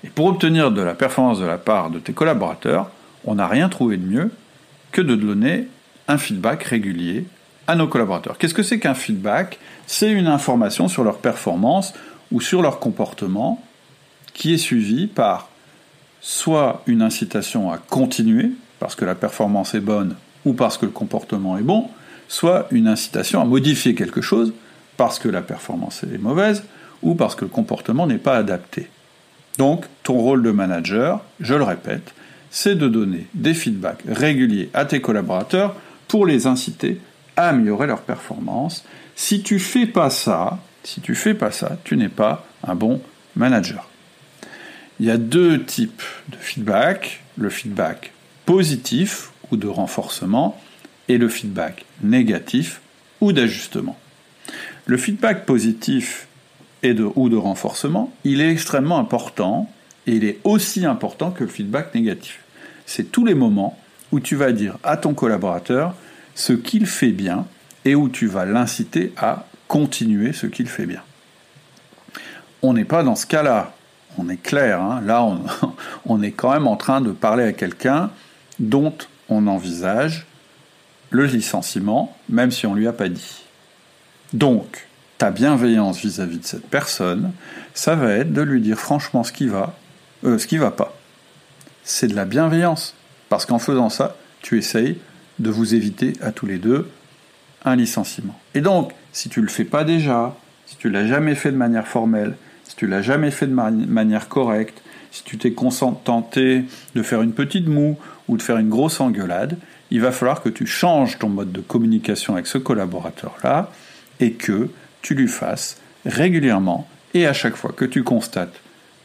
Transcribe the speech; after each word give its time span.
Et 0.04 0.08
pour 0.08 0.26
obtenir 0.26 0.70
de 0.70 0.82
la 0.82 0.94
performance 0.94 1.40
de 1.40 1.46
la 1.46 1.58
part 1.58 1.90
de 1.90 1.98
tes 1.98 2.12
collaborateurs, 2.12 2.90
on 3.24 3.36
n'a 3.36 3.46
rien 3.46 3.68
trouvé 3.68 3.96
de 3.96 4.06
mieux 4.06 4.30
que 4.92 5.00
de 5.00 5.16
donner 5.16 5.68
un 6.08 6.18
feedback 6.18 6.62
régulier 6.64 7.24
à 7.66 7.74
nos 7.74 7.88
collaborateurs. 7.88 8.38
Qu'est-ce 8.38 8.54
que 8.54 8.62
c'est 8.62 8.78
qu'un 8.78 8.94
feedback? 8.94 9.58
C'est 9.86 10.10
une 10.10 10.26
information 10.26 10.88
sur 10.88 11.04
leur 11.04 11.18
performance 11.18 11.94
ou 12.30 12.40
sur 12.40 12.62
leur 12.62 12.78
comportement 12.78 13.62
qui 14.34 14.54
est 14.54 14.58
suivie 14.58 15.06
par 15.06 15.48
soit 16.20 16.82
une 16.86 17.02
incitation 17.02 17.70
à 17.70 17.78
continuer 17.78 18.52
parce 18.78 18.94
que 18.94 19.04
la 19.04 19.14
performance 19.14 19.74
est 19.74 19.80
bonne 19.80 20.16
ou 20.44 20.54
parce 20.54 20.76
que 20.76 20.86
le 20.86 20.92
comportement 20.92 21.56
est 21.58 21.62
bon, 21.62 21.88
soit 22.28 22.66
une 22.70 22.88
incitation 22.88 23.40
à 23.40 23.44
modifier 23.44 23.94
quelque 23.94 24.20
chose 24.20 24.52
parce 24.96 25.18
que 25.18 25.28
la 25.28 25.42
performance 25.42 26.02
est 26.04 26.18
mauvaise 26.18 26.64
ou 27.02 27.14
parce 27.14 27.34
que 27.34 27.44
le 27.44 27.50
comportement 27.50 28.06
n'est 28.06 28.18
pas 28.18 28.36
adapté. 28.36 28.88
Donc, 29.58 29.84
ton 30.02 30.14
rôle 30.14 30.42
de 30.42 30.50
manager, 30.50 31.20
je 31.40 31.54
le 31.54 31.64
répète, 31.64 32.14
c'est 32.52 32.76
de 32.76 32.86
donner 32.86 33.26
des 33.32 33.54
feedbacks 33.54 34.04
réguliers 34.06 34.68
à 34.74 34.84
tes 34.84 35.00
collaborateurs 35.00 35.74
pour 36.06 36.26
les 36.26 36.46
inciter 36.46 37.00
à 37.36 37.48
améliorer 37.48 37.86
leur 37.86 38.02
performance. 38.02 38.84
Si 39.16 39.42
tu 39.42 39.58
fais 39.58 39.86
pas 39.86 40.10
ça, 40.10 40.58
si 40.84 41.00
tu 41.00 41.14
fais 41.14 41.32
pas 41.32 41.50
ça, 41.50 41.78
tu 41.82 41.96
n'es 41.96 42.10
pas 42.10 42.46
un 42.62 42.74
bon 42.74 43.00
manager. 43.36 43.88
Il 45.00 45.06
y 45.06 45.10
a 45.10 45.16
deux 45.16 45.64
types 45.64 46.02
de 46.28 46.36
feedback, 46.36 47.22
le 47.38 47.48
feedback 47.48 48.12
positif 48.44 49.32
ou 49.50 49.56
de 49.56 49.66
renforcement 49.66 50.60
et 51.08 51.16
le 51.16 51.30
feedback 51.30 51.86
négatif 52.02 52.82
ou 53.22 53.32
d'ajustement. 53.32 53.98
Le 54.84 54.98
feedback 54.98 55.46
positif 55.46 56.28
ou 56.84 57.28
de 57.30 57.36
renforcement, 57.36 58.12
il 58.24 58.42
est 58.42 58.50
extrêmement 58.50 58.98
important 58.98 59.70
et 60.06 60.16
il 60.16 60.24
est 60.24 60.38
aussi 60.44 60.84
important 60.84 61.30
que 61.30 61.44
le 61.44 61.50
feedback 61.50 61.94
négatif. 61.94 62.40
C'est 62.86 63.10
tous 63.12 63.24
les 63.24 63.34
moments 63.34 63.78
où 64.10 64.20
tu 64.20 64.36
vas 64.36 64.52
dire 64.52 64.76
à 64.82 64.96
ton 64.96 65.14
collaborateur 65.14 65.94
ce 66.34 66.52
qu'il 66.52 66.86
fait 66.86 67.12
bien 67.12 67.46
et 67.84 67.94
où 67.94 68.08
tu 68.08 68.26
vas 68.26 68.44
l'inciter 68.44 69.12
à 69.16 69.46
continuer 69.68 70.32
ce 70.32 70.46
qu'il 70.46 70.68
fait 70.68 70.86
bien. 70.86 71.02
On 72.62 72.74
n'est 72.74 72.84
pas 72.84 73.02
dans 73.02 73.16
ce 73.16 73.26
cas-là. 73.26 73.74
On 74.18 74.28
est 74.28 74.40
clair. 74.40 74.80
Hein. 74.80 75.00
Là, 75.04 75.22
on, 75.22 75.40
on 76.06 76.22
est 76.22 76.32
quand 76.32 76.52
même 76.52 76.66
en 76.66 76.76
train 76.76 77.00
de 77.00 77.10
parler 77.10 77.44
à 77.44 77.52
quelqu'un 77.52 78.10
dont 78.58 78.94
on 79.28 79.46
envisage 79.46 80.26
le 81.10 81.26
licenciement, 81.26 82.16
même 82.28 82.50
si 82.50 82.66
on 82.66 82.74
ne 82.74 82.80
lui 82.80 82.88
a 82.88 82.92
pas 82.92 83.08
dit. 83.08 83.42
Donc, 84.32 84.86
ta 85.18 85.30
bienveillance 85.30 86.00
vis-à-vis 86.00 86.38
de 86.38 86.44
cette 86.44 86.66
personne, 86.66 87.32
ça 87.74 87.94
va 87.94 88.12
être 88.12 88.32
de 88.32 88.42
lui 88.42 88.60
dire 88.60 88.78
franchement 88.78 89.22
ce 89.22 89.32
qui 89.32 89.46
va, 89.46 89.74
euh, 90.24 90.38
ce 90.38 90.46
qui 90.46 90.58
va 90.58 90.70
pas. 90.70 90.96
C'est 91.84 92.08
de 92.08 92.14
la 92.14 92.24
bienveillance. 92.24 92.94
Parce 93.28 93.46
qu'en 93.46 93.58
faisant 93.58 93.88
ça, 93.88 94.16
tu 94.42 94.58
essayes 94.58 94.98
de 95.38 95.50
vous 95.50 95.74
éviter 95.74 96.12
à 96.20 96.32
tous 96.32 96.46
les 96.46 96.58
deux 96.58 96.88
un 97.64 97.76
licenciement. 97.76 98.38
Et 98.54 98.60
donc, 98.60 98.92
si 99.12 99.28
tu 99.28 99.40
ne 99.40 99.46
le 99.46 99.50
fais 99.50 99.64
pas 99.64 99.84
déjà, 99.84 100.36
si 100.66 100.76
tu 100.76 100.90
l'as 100.90 101.06
jamais 101.06 101.34
fait 101.34 101.50
de 101.50 101.56
manière 101.56 101.86
formelle, 101.86 102.36
si 102.64 102.76
tu 102.76 102.86
l'as 102.86 103.02
jamais 103.02 103.30
fait 103.30 103.46
de 103.46 103.54
manière 103.54 104.28
correcte, 104.28 104.82
si 105.10 105.24
tu 105.24 105.38
t'es 105.38 105.52
contenté 105.52 106.64
de 106.94 107.02
faire 107.02 107.22
une 107.22 107.32
petite 107.32 107.68
moue 107.68 107.98
ou 108.28 108.36
de 108.36 108.42
faire 108.42 108.56
une 108.58 108.68
grosse 108.68 109.00
engueulade, 109.00 109.58
il 109.90 110.00
va 110.00 110.10
falloir 110.10 110.42
que 110.42 110.48
tu 110.48 110.66
changes 110.66 111.18
ton 111.18 111.28
mode 111.28 111.52
de 111.52 111.60
communication 111.60 112.34
avec 112.34 112.46
ce 112.46 112.58
collaborateur-là 112.58 113.70
et 114.20 114.32
que 114.32 114.70
tu 115.02 115.14
lui 115.14 115.28
fasses 115.28 115.78
régulièrement 116.06 116.88
et 117.14 117.26
à 117.26 117.32
chaque 117.32 117.56
fois 117.56 117.72
que 117.76 117.84
tu 117.84 118.02
constates 118.02 118.54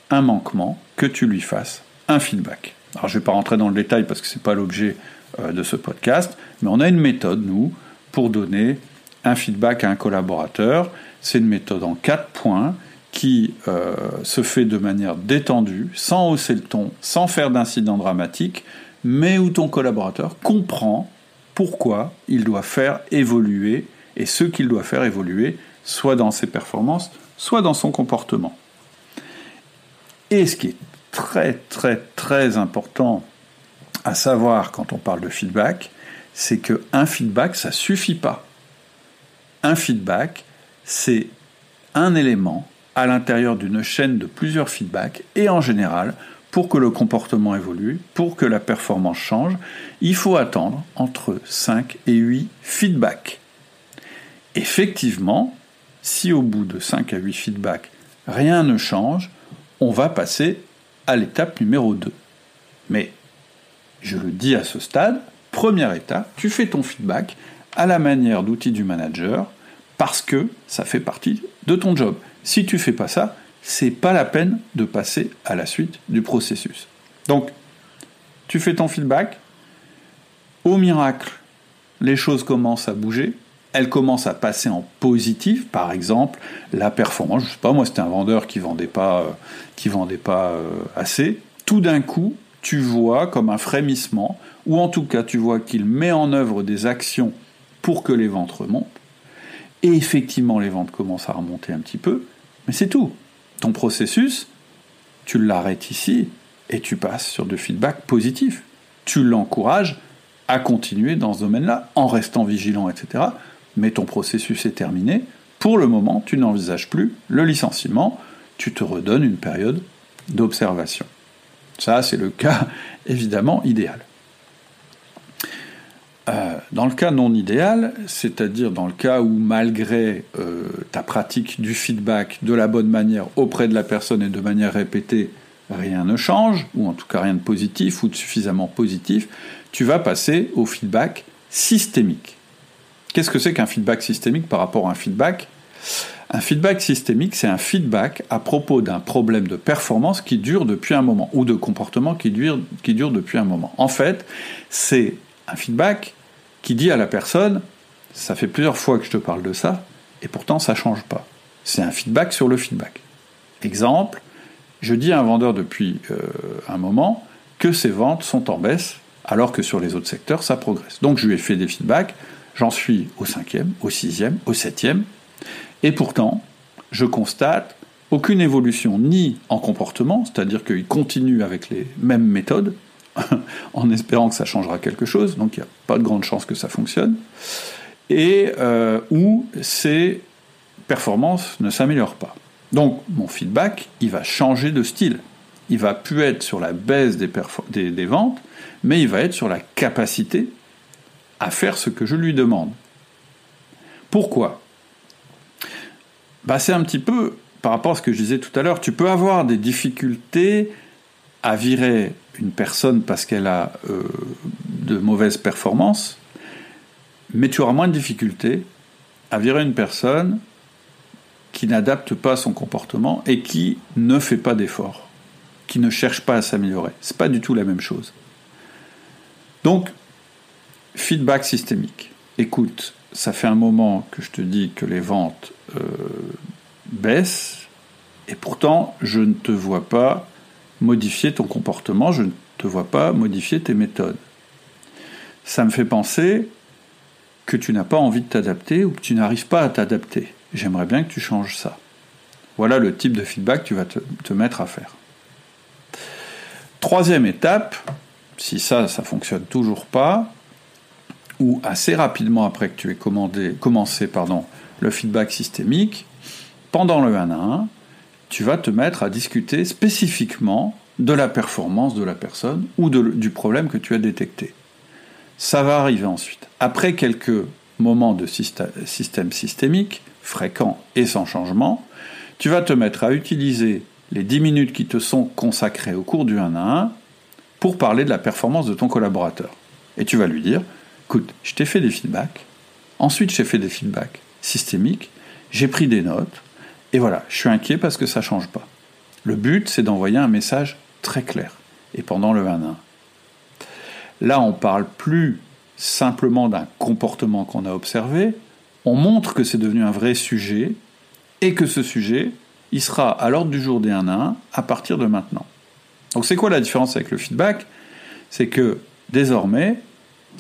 un 0.10 0.22
manquement, 0.22 0.78
que 0.96 1.06
tu 1.06 1.28
lui 1.28 1.41
fasses 1.41 1.84
un 2.08 2.20
feedback. 2.20 2.76
Alors 2.96 3.10
je 3.10 3.15
ne 3.15 3.20
vais 3.20 3.26
pas 3.26 3.32
rentrer 3.34 3.58
dans 3.58 3.70
le 3.70 3.76
détail 3.76 4.04
parce 4.04 4.22
que 4.22 4.28
ce 4.28 4.36
n'est 4.36 4.41
pas 4.43 4.54
l'objet 4.54 4.96
euh, 5.39 5.52
de 5.52 5.63
ce 5.63 5.76
podcast, 5.76 6.38
mais 6.62 6.70
on 6.70 6.80
a 6.80 6.88
une 6.88 7.00
méthode, 7.00 7.46
nous, 7.46 7.74
pour 8.12 8.30
donner 8.30 8.80
un 9.24 9.36
feedback 9.36 9.84
à 9.84 9.89
un 9.89 9.96
collaborateur. 9.96 10.89
C'est 11.22 11.39
une 11.39 11.48
méthode 11.48 11.84
en 11.84 11.96
quatre 11.96 12.28
points 12.30 12.76
qui 13.12 13.54
euh, 13.67 13.96
se 14.24 14.43
fait 14.43 14.65
de 14.65 14.78
manière 14.78 15.15
détendue, 15.15 15.89
sans 15.93 16.32
hausser 16.32 16.54
le 16.54 16.62
ton, 16.62 16.91
sans 17.02 17.28
faire 17.28 17.52
d'incident 17.52 17.98
dramatique, 17.98 18.63
mais 19.04 19.38
où 19.38 19.50
ton 19.50 19.67
collaborateur 19.67 20.38
comprend 20.39 21.10
pourquoi 21.56 22.13
il 22.28 22.43
doit 22.43 22.62
faire 22.62 23.00
évoluer 23.12 23.88
et 24.15 24.26
ce 24.26 24.43
qu'il 24.43 24.67
doit 24.67 24.84
faire 24.84 25.04
évoluer, 25.04 25.58
soit 25.84 26.15
dans 26.15 26.32
ses 26.32 26.48
performances, 26.48 27.12
soit 27.38 27.62
dans 27.62 27.74
son 27.74 27.91
comportement. 27.91 28.56
Et 30.30 30.46
ce 30.46 30.56
qui 30.56 30.68
est 30.68 30.76
très 31.12 31.54
très 31.70 32.02
très 32.16 32.58
important 32.58 33.24
à 34.04 34.13
savoir 34.13 34.72
quand 34.72 34.94
on 34.94 34.98
parle 34.98 35.22
de 35.22 35.30
feedback, 35.30 35.90
c'est 36.34 36.58
que 36.58 36.84
un 36.94 37.06
feedback 37.06 37.56
ça 37.56 37.72
suffit 37.72 38.16
pas. 38.16 38.46
Un 39.63 39.76
feedback, 39.76 40.46
c'est 40.84 41.28
un 41.94 42.16
élément 42.16 42.68
à 42.96 43.08
l'intérieur 43.08 43.56
d'une 43.56 43.84
chaîne 43.84 44.18
de 44.18 44.26
plusieurs 44.26 44.70
feedbacks 44.70 45.24
et 45.36 45.50
en 45.50 45.62
général, 45.62 46.13
pour 46.52 46.70
que 46.70 46.78
le 46.78 46.90
comportement 46.90 47.56
évolue, 47.56 48.00
pour 48.13 48.36
que 48.36 48.46
la 48.46 48.60
performance 48.60 49.18
change, 49.18 49.54
il 50.02 50.16
faut 50.16 50.38
attendre 50.38 50.84
entre 50.96 51.40
5 51.46 51.98
et 52.08 52.13
8 52.13 52.50
feedbacks. 52.62 53.40
Effectivement, 54.56 55.56
si 56.02 56.34
au 56.34 56.42
bout 56.42 56.66
de 56.66 56.80
5 56.80 57.13
à 57.13 57.18
8 57.18 57.34
feedbacks, 57.34 57.92
rien 58.28 58.63
ne 58.63 58.78
change, 58.78 59.30
on 59.80 59.92
va 59.92 60.10
passer 60.10 60.60
à 61.06 61.16
l'étape 61.16 61.60
numéro 61.62 61.94
2. 61.94 62.12
Mais, 62.90 63.12
je 64.02 64.18
le 64.18 64.32
dis 64.32 64.56
à 64.56 64.63
ce 64.63 64.80
stade, 64.80 65.20
première 65.52 65.94
étape, 65.94 66.30
tu 66.36 66.50
fais 66.50 66.68
ton 66.68 66.84
feedback 66.84 67.36
à 67.76 67.86
la 67.86 68.00
manière 68.00 68.44
d'outil 68.44 68.72
du 68.72 68.84
manager 68.84 69.48
parce 69.98 70.22
que 70.22 70.48
ça 70.68 70.86
fait 70.86 71.00
partie 71.00 71.42
de 71.66 71.76
ton 71.76 71.96
job. 71.96 72.16
Si 72.44 72.66
tu 72.66 72.78
fais 72.78 72.92
pas 72.92 73.08
ça, 73.08 73.36
c'est 73.62 73.92
pas 73.92 74.13
la 74.13 74.26
peine 74.26 74.60
de 74.76 74.86
passer 74.86 75.32
à 75.46 75.56
la 75.56 75.66
suite 75.66 76.00
du 76.10 76.22
processus. 76.22 76.88
Donc, 77.28 77.52
tu 78.48 78.60
fais 78.60 78.76
ton 78.76 78.88
feedback. 78.88 79.40
Au 80.63 80.78
miracle, 80.78 81.32
les 82.02 82.16
choses 82.16 82.44
commencent 82.44 82.88
à 82.88 82.94
bouger. 82.94 83.34
Elles 83.78 83.90
commencent 83.90 84.26
à 84.26 84.34
passer 84.34 84.70
en 84.70 84.84
positif. 85.00 85.68
Par 85.68 85.92
exemple, 85.92 86.40
la 86.74 86.90
performance. 86.90 87.44
Je 87.44 87.50
sais 87.50 87.58
pas, 87.62 87.74
moi, 87.74 87.86
c'était 87.86 88.00
un 88.00 88.10
vendeur 88.10 88.48
qui 88.48 88.58
vendait 88.58 88.88
pas, 88.88 89.20
euh, 89.20 89.30
qui 89.76 89.88
vendait 89.88 90.18
pas 90.18 90.48
euh, 90.48 90.68
assez. 90.96 91.40
Tout 91.68 91.80
d'un 91.80 92.02
coup, 92.02 92.34
tu 92.63 92.80
vois 92.80 93.28
comme 93.28 93.52
un 93.52 93.60
frémissement, 93.60 94.40
ou 94.66 94.80
en 94.80 94.88
tout 94.88 95.04
cas, 95.04 95.22
tu 95.22 95.38
vois 95.38 95.60
qu'il 95.60 95.86
met 95.86 96.12
en 96.12 96.34
œuvre 96.34 96.63
des 96.63 96.88
actions 96.88 97.34
pour 97.84 98.02
que 98.02 98.13
les 98.13 98.28
ventes 98.28 98.52
remontent. 98.52 98.88
Et 99.84 99.94
effectivement, 99.94 100.60
les 100.60 100.70
ventes 100.70 100.90
commencent 100.90 101.30
à 101.30 101.34
remonter 101.34 101.72
un 101.72 101.78
petit 101.78 102.00
peu. 102.00 102.24
Mais 102.66 102.74
c'est 102.74 102.88
tout. 102.88 103.12
Ton 103.62 103.74
processus, 103.74 104.48
tu 105.26 105.38
l'arrêtes 105.38 105.92
ici 105.92 106.30
et 106.72 106.80
tu 106.80 106.98
passes 106.98 107.28
sur 107.28 107.46
du 107.46 107.60
feedback 107.60 108.02
positif. 108.08 108.63
Tu 109.06 109.24
l'encourages 109.24 110.00
à 110.48 110.58
continuer 110.58 111.16
dans 111.16 111.36
ce 111.36 111.42
domaine-là 111.42 111.92
en 111.94 112.08
restant 112.08 112.44
vigilant, 112.44 112.90
etc. 112.90 113.26
Mais 113.78 113.92
ton 113.92 114.04
processus 114.04 114.66
est 114.66 114.72
terminé. 114.72 115.24
Pour 115.60 115.78
le 115.78 115.88
moment, 115.88 116.22
tu 116.26 116.38
n'envisages 116.38 116.90
plus 116.90 117.13
le 117.30 117.46
licenciement. 117.46 118.20
Tu 118.58 118.74
te 118.74 118.84
redonnes 118.84 119.24
une 119.24 119.38
période 119.38 119.82
d'observation. 120.30 121.06
Ça, 121.78 122.02
c'est 122.02 122.18
le 122.18 122.30
cas 122.30 122.68
évidemment 123.06 123.63
idéal. 123.63 124.00
Euh, 126.30 126.58
dans 126.73 126.86
le 126.86 126.94
cas 126.94 127.12
non 127.12 127.34
idéal, 127.34 127.94
c'est-à-dire 128.06 128.71
dans 128.71 128.86
le 128.86 128.92
cas 128.92 129.21
où 129.21 129.30
malgré 129.30 130.25
euh, 130.38 130.63
ta 130.92 131.02
pratique 131.02 131.62
du 131.62 131.73
feedback 131.73 132.40
de 132.42 132.54
la 132.54 132.67
bonne 132.67 132.90
manière 132.90 133.28
auprès 133.38 133.69
de 133.69 133.73
la 133.73 133.84
personne 133.84 134.21
et 134.21 134.28
de 134.28 134.42
manière 134.42 134.73
répétée, 134.73 135.30
rien 135.69 136.04
ne 136.04 136.17
change, 136.17 136.67
ou 136.75 136.90
en 136.90 136.94
tout 136.94 137.08
cas 137.08 137.21
rien 137.21 137.34
de 137.34 137.40
positif 137.40 138.04
ou 138.04 138.10
de 138.10 138.15
suffisamment 138.15 138.67
positif, 138.67 139.30
tu 139.71 139.86
vas 139.86 140.00
passer 140.00 140.52
au 140.56 140.65
feedback 140.65 141.23
systémique. 141.50 142.37
Qu'est-ce 143.14 143.30
que 143.30 143.40
c'est 143.40 143.54
qu'un 143.54 143.66
feedback 143.66 144.02
systémique 144.02 144.48
par 144.48 144.60
rapport 144.60 144.88
à 144.88 144.92
un 144.92 144.96
feedback? 144.96 145.48
Un 146.30 146.42
feedback 146.42 146.82
systémique, 146.82 147.36
c'est 147.36 147.48
un 147.48 147.58
feedback 147.58 148.24
à 148.30 148.40
propos 148.40 148.82
d'un 148.82 149.00
problème 149.00 149.48
de 149.48 149.56
performance 149.56 150.22
qui 150.22 150.38
dure 150.38 150.66
depuis 150.66 150.94
un 150.94 151.02
moment, 151.02 151.30
ou 151.34 151.46
de 151.46 151.54
comportement 151.54 152.16
qui 152.16 152.32
dure, 152.32 152.60
qui 152.84 152.94
dure 152.94 153.12
depuis 153.12 153.38
un 153.38 153.46
moment. 153.46 153.74
En 153.78 153.88
fait, 153.88 154.26
c'est 154.70 155.16
un 155.48 155.56
feedback 155.56 156.14
qui 156.62 156.76
dit 156.76 156.92
à 156.92 156.98
la 156.98 157.08
personne, 157.08 157.62
ça 158.14 158.36
fait 158.36 158.48
plusieurs 158.48 158.78
fois 158.78 159.00
que 159.00 159.06
je 159.06 159.12
te 159.12 159.18
parle 159.18 159.42
de 159.42 159.54
ça, 159.54 159.86
et 160.22 160.28
pourtant 160.28 160.60
ça 160.60 160.74
ne 160.74 160.78
change 160.78 161.04
pas. 161.04 161.26
C'est 161.64 161.82
un 161.82 161.92
feedback 161.92 162.34
sur 162.34 162.50
le 162.50 162.58
feedback. 162.58 163.00
Exemple, 163.62 164.22
je 164.82 164.94
dis 164.94 165.14
à 165.14 165.20
un 165.20 165.24
vendeur 165.24 165.54
depuis 165.54 166.00
euh, 166.12 166.18
un 166.68 166.78
moment 166.78 167.26
que 167.58 167.72
ses 167.72 167.90
ventes 167.90 168.24
sont 168.24 168.50
en 168.50 168.58
baisse, 168.58 168.98
alors 169.24 169.52
que 169.52 169.62
sur 169.62 169.80
les 169.80 169.96
autres 169.96 170.08
secteurs, 170.08 170.44
ça 170.44 170.58
progresse. 170.58 171.00
Donc 171.02 171.18
je 171.18 171.28
lui 171.28 171.36
ai 171.36 171.38
fait 171.38 171.56
des 171.56 171.68
feedbacks, 171.68 172.14
j'en 172.58 172.72
suis 172.72 173.08
au 173.18 173.26
cinquième, 173.26 173.72
au 173.82 173.90
sixième, 173.90 174.40
au 174.46 174.54
septième, 174.54 175.04
et 175.84 175.92
pourtant, 175.92 176.44
je 176.92 177.06
constate 177.06 177.76
aucune 178.10 178.42
évolution 178.42 178.98
ni 178.98 179.38
en 179.50 179.60
comportement, 179.60 180.26
c'est-à-dire 180.26 180.64
qu'il 180.64 180.86
continue 180.86 181.44
avec 181.44 181.70
les 181.70 181.88
mêmes 182.00 182.26
méthodes, 182.26 182.74
en 183.74 183.90
espérant 183.92 184.30
que 184.30 184.36
ça 184.36 184.46
changera 184.46 184.80
quelque 184.80 185.06
chose, 185.06 185.38
donc 185.38 185.58
il 185.58 185.60
n'y 185.60 185.66
a 185.66 185.70
pas 185.86 185.98
de 185.98 186.04
grande 186.04 186.24
chance 186.24 186.46
que 186.46 186.56
ça 186.56 186.68
fonctionne, 186.68 187.16
et 188.10 188.52
euh, 188.58 189.02
où 189.12 189.46
ses 189.62 190.22
performances 190.88 191.60
ne 191.60 191.70
s'améliorent 191.70 192.16
pas. 192.16 192.36
Donc 192.72 193.02
mon 193.10 193.28
feedback, 193.28 193.90
il 194.02 194.10
va 194.10 194.24
changer 194.24 194.72
de 194.72 194.84
style. 194.84 195.20
Il 195.70 195.80
va 195.80 195.94
plus 195.94 196.22
être 196.22 196.44
sur 196.44 196.62
la 196.62 196.72
baisse 196.72 197.18
des, 197.18 197.92
des 197.92 198.06
ventes, 198.06 198.40
mais 198.84 199.02
il 199.02 199.08
va 199.10 199.20
être 199.20 199.34
sur 199.34 199.50
la 199.50 199.60
capacité 199.60 200.50
à 201.40 201.52
faire 201.52 201.77
ce 201.77 201.90
que 201.90 202.06
je 202.06 202.15
lui 202.15 202.33
demande. 202.33 202.71
Pourquoi? 204.10 204.62
Bah, 206.44 206.60
C'est 206.60 206.73
un 206.73 206.83
petit 206.83 207.00
peu 207.00 207.35
par 207.62 207.71
rapport 207.71 207.94
à 207.94 207.96
ce 207.96 208.02
que 208.02 208.13
je 208.13 208.17
disais 208.17 208.40
tout 208.40 208.58
à 208.58 208.63
l'heure. 208.63 208.79
Tu 208.79 208.92
peux 208.92 209.10
avoir 209.10 209.46
des 209.46 209.58
difficultés 209.58 210.71
à 211.44 211.56
virer 211.56 212.13
une 212.40 212.52
personne 212.52 213.02
parce 213.02 213.25
qu'elle 213.25 213.48
a 213.48 213.73
euh, 213.90 214.04
de 214.67 214.98
mauvaises 214.98 215.38
performances, 215.38 216.17
mais 217.33 217.50
tu 217.50 217.62
auras 217.62 217.73
moins 217.73 217.88
de 217.88 217.94
difficultés 217.94 218.63
à 219.31 219.40
virer 219.40 219.63
une 219.63 219.73
personne 219.73 220.40
qui 221.52 221.67
n'adapte 221.67 222.13
pas 222.13 222.35
son 222.35 222.54
comportement 222.54 223.23
et 223.25 223.42
qui 223.42 223.77
ne 223.96 224.19
fait 224.19 224.38
pas 224.38 224.56
d'efforts, 224.56 225.08
qui 225.67 225.79
ne 225.79 225.90
cherche 225.90 226.21
pas 226.21 226.35
à 226.35 226.42
s'améliorer. 226.42 226.92
C'est 227.02 227.17
pas 227.17 227.29
du 227.29 227.42
tout 227.42 227.54
la 227.54 227.63
même 227.63 227.81
chose. 227.81 228.13
Donc, 229.63 229.90
feedback 230.98 231.45
systémique. 231.45 232.12
Écoute, 232.37 232.93
ça 233.13 233.31
fait 233.31 233.48
un 233.48 233.56
moment 233.56 234.08
que 234.12 234.21
je 234.21 234.31
te 234.31 234.41
dis 234.41 234.71
que 234.75 234.85
les 234.85 235.00
ventes 235.00 235.54
euh, 235.75 235.81
baissent, 236.87 237.67
et 238.27 238.35
pourtant 238.35 238.95
je 239.02 239.19
ne 239.19 239.33
te 239.33 239.52
vois 239.52 239.87
pas 239.87 240.27
modifier 240.81 241.33
ton 241.33 241.45
comportement, 241.45 242.12
je 242.12 242.23
ne 242.23 242.31
te 242.58 242.67
vois 242.67 242.89
pas 242.89 243.13
modifier 243.13 243.62
tes 243.62 243.73
méthodes. 243.73 244.17
Ça 245.45 245.63
me 245.63 245.69
fait 245.69 245.85
penser 245.85 246.50
que 247.45 247.58
tu 247.58 247.71
n'as 247.71 247.85
pas 247.85 247.98
envie 247.98 248.21
de 248.21 248.27
t'adapter 248.27 248.83
ou 248.83 248.91
que 248.91 249.00
tu 249.00 249.15
n'arrives 249.15 249.48
pas 249.48 249.62
à 249.62 249.69
t'adapter. 249.69 250.33
J'aimerais 250.54 250.85
bien 250.85 251.04
que 251.04 251.12
tu 251.12 251.21
changes 251.21 251.56
ça. 251.56 251.77
Voilà 252.58 252.79
le 252.79 252.95
type 252.95 253.13
de 253.13 253.23
feedback 253.23 253.63
que 253.63 253.67
tu 253.67 253.73
vas 253.75 253.85
te, 253.85 254.33
mettre 254.33 254.62
à 254.62 254.65
faire. 254.65 254.95
Troisième 256.79 257.25
étape, 257.25 257.75
si 258.37 258.60
ça, 258.60 258.87
ça 258.87 259.04
fonctionne 259.04 259.43
toujours 259.43 259.85
pas, 259.85 260.33
ou 261.40 261.62
assez 261.63 261.96
rapidement 261.96 262.46
après 262.46 262.69
que 262.69 262.75
tu 262.75 262.92
aies 262.92 263.56
commencé 263.60 264.10
le 264.79 264.90
feedback 264.90 265.31
systémique, 265.31 266.06
pendant 266.71 267.02
le 267.02 267.15
1 267.15 267.31
à 267.31 267.35
1, 267.35 267.67
tu 268.29 268.44
vas 268.44 268.58
te 268.58 268.69
mettre 268.69 269.04
à 269.04 269.10
discuter 269.10 269.65
spécifiquement 269.65 270.77
de 271.00 271.13
la 271.13 271.29
performance 271.29 271.96
de 271.96 272.04
la 272.04 272.15
personne 272.15 272.65
ou 272.77 272.90
du 272.90 273.29
problème 273.29 273.69
que 273.69 273.77
tu 273.77 273.94
as 273.94 274.00
détecté. 274.00 274.54
Ça 275.38 275.63
va 275.63 275.79
arriver 275.79 276.06
ensuite. 276.06 276.48
Après 276.60 276.94
quelques 276.94 277.46
moments 277.79 278.13
de 278.13 278.25
système 278.25 279.31
systémique, 279.31 280.02
fréquents 280.21 280.79
et 280.96 281.06
sans 281.06 281.25
changement, 281.25 281.85
tu 282.40 282.50
vas 282.50 282.62
te 282.62 282.73
mettre 282.73 283.04
à 283.04 283.13
utiliser 283.13 283.83
les 284.12 284.23
10 284.23 284.40
minutes 284.40 284.73
qui 284.73 284.85
te 284.85 285.00
sont 285.00 285.25
consacrées 285.25 285.94
au 285.94 286.02
cours 286.02 286.25
du 286.25 286.40
1 286.40 286.56
à 286.56 286.60
1 286.60 286.92
pour 287.60 287.77
parler 287.77 288.04
de 288.04 288.10
la 288.10 288.17
performance 288.17 288.65
de 288.65 288.73
ton 288.73 288.88
collaborateur. 288.88 289.50
Et 289.98 290.06
tu 290.06 290.17
vas 290.17 290.27
lui 290.27 290.42
dire, 290.42 290.62
écoute, 291.08 291.34
je 291.44 291.54
t'ai 291.56 291.66
fait 291.66 291.80
des 291.80 291.90
feedbacks, 291.90 292.46
ensuite 293.00 293.32
j'ai 293.32 293.46
fait 293.46 293.58
des 293.58 293.70
feedbacks 293.70 294.20
systémiques, 294.42 295.10
j'ai 295.52 295.68
pris 295.68 295.88
des 295.88 296.02
notes, 296.02 296.42
et 296.94 297.00
voilà, 297.00 297.26
je 297.30 297.38
suis 297.38 297.50
inquiet 297.50 297.78
parce 297.78 297.98
que 297.98 298.06
ça 298.06 298.20
ne 298.20 298.26
change 298.26 298.48
pas. 298.48 298.68
Le 299.24 299.36
but, 299.36 299.70
c'est 299.70 299.84
d'envoyer 299.84 300.18
un 300.18 300.28
message 300.28 300.78
très 301.02 301.22
clair. 301.22 301.54
Et 301.96 302.02
pendant 302.02 302.34
le 302.34 302.48
1 302.48 302.62
1. 302.64 302.78
Là, 304.22 304.40
on 304.40 304.54
parle 304.54 304.86
plus 304.98 305.40
simplement 305.76 306.50
d'un 306.50 306.68
comportement 306.80 307.46
qu'on 307.46 307.66
a 307.66 307.72
observé, 307.72 308.34
on 308.86 308.96
montre 308.96 309.34
que 309.34 309.44
c'est 309.44 309.58
devenu 309.58 309.84
un 309.84 309.92
vrai 309.92 310.16
sujet 310.16 310.74
et 311.42 311.54
que 311.54 311.66
ce 311.66 311.84
sujet, 311.84 312.32
il 312.72 312.82
sera 312.82 313.10
à 313.12 313.30
l'ordre 313.30 313.52
du 313.52 313.62
jour 313.62 313.80
des 313.80 313.92
1 313.92 314.08
1 314.08 314.36
à 314.54 314.62
partir 314.62 314.98
de 314.98 315.06
maintenant. 315.06 315.46
Donc 316.14 316.26
c'est 316.26 316.36
quoi 316.36 316.50
la 316.50 316.62
différence 316.62 316.96
avec 316.96 317.12
le 317.12 317.18
feedback? 317.18 317.66
C'est 318.30 318.48
que 318.48 318.80
désormais, 319.10 319.80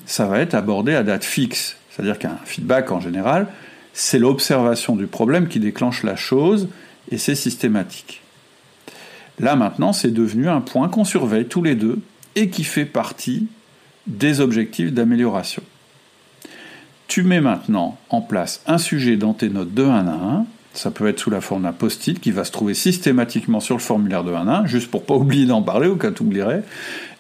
ça 0.05 0.25
va 0.25 0.39
être 0.39 0.53
abordé 0.53 0.93
à 0.93 1.03
date 1.03 1.23
fixe. 1.23 1.77
C'est-à-dire 1.89 2.19
qu'un 2.19 2.37
feedback 2.45 2.91
en 2.91 2.99
général, 2.99 3.47
c'est 3.93 4.19
l'observation 4.19 4.95
du 4.95 5.07
problème 5.07 5.47
qui 5.47 5.59
déclenche 5.59 6.03
la 6.03 6.15
chose 6.15 6.69
et 7.09 7.17
c'est 7.17 7.35
systématique. 7.35 8.21
Là 9.39 9.55
maintenant, 9.55 9.93
c'est 9.93 10.11
devenu 10.11 10.49
un 10.49 10.61
point 10.61 10.89
qu'on 10.89 11.05
surveille 11.05 11.45
tous 11.45 11.63
les 11.63 11.75
deux 11.75 11.99
et 12.35 12.49
qui 12.49 12.63
fait 12.63 12.85
partie 12.85 13.47
des 14.05 14.39
objectifs 14.39 14.93
d'amélioration. 14.93 15.63
Tu 17.07 17.23
mets 17.23 17.41
maintenant 17.41 17.97
en 18.09 18.21
place 18.21 18.61
un 18.67 18.77
sujet 18.77 19.15
dans 19.15 19.33
tes 19.33 19.49
notes 19.49 19.73
de 19.73 19.83
1 19.83 20.07
à 20.07 20.11
1, 20.11 20.45
ça 20.73 20.91
peut 20.91 21.07
être 21.07 21.19
sous 21.19 21.29
la 21.29 21.41
forme 21.41 21.63
d'un 21.63 21.71
post-it 21.71 22.19
qui 22.19 22.31
va 22.31 22.43
se 22.43 22.51
trouver 22.51 22.73
systématiquement 22.73 23.59
sur 23.59 23.75
le 23.75 23.81
formulaire 23.81 24.23
de 24.23 24.31
1 24.31 24.47
à 24.47 24.57
1, 24.59 24.65
juste 24.67 24.91
pour 24.91 25.05
pas 25.05 25.15
oublier 25.15 25.45
d'en 25.45 25.61
parler 25.61 25.87
au 25.87 25.95
cas 25.95 26.09
où 26.09 26.13
tu 26.13 26.23
oublierais, 26.23 26.63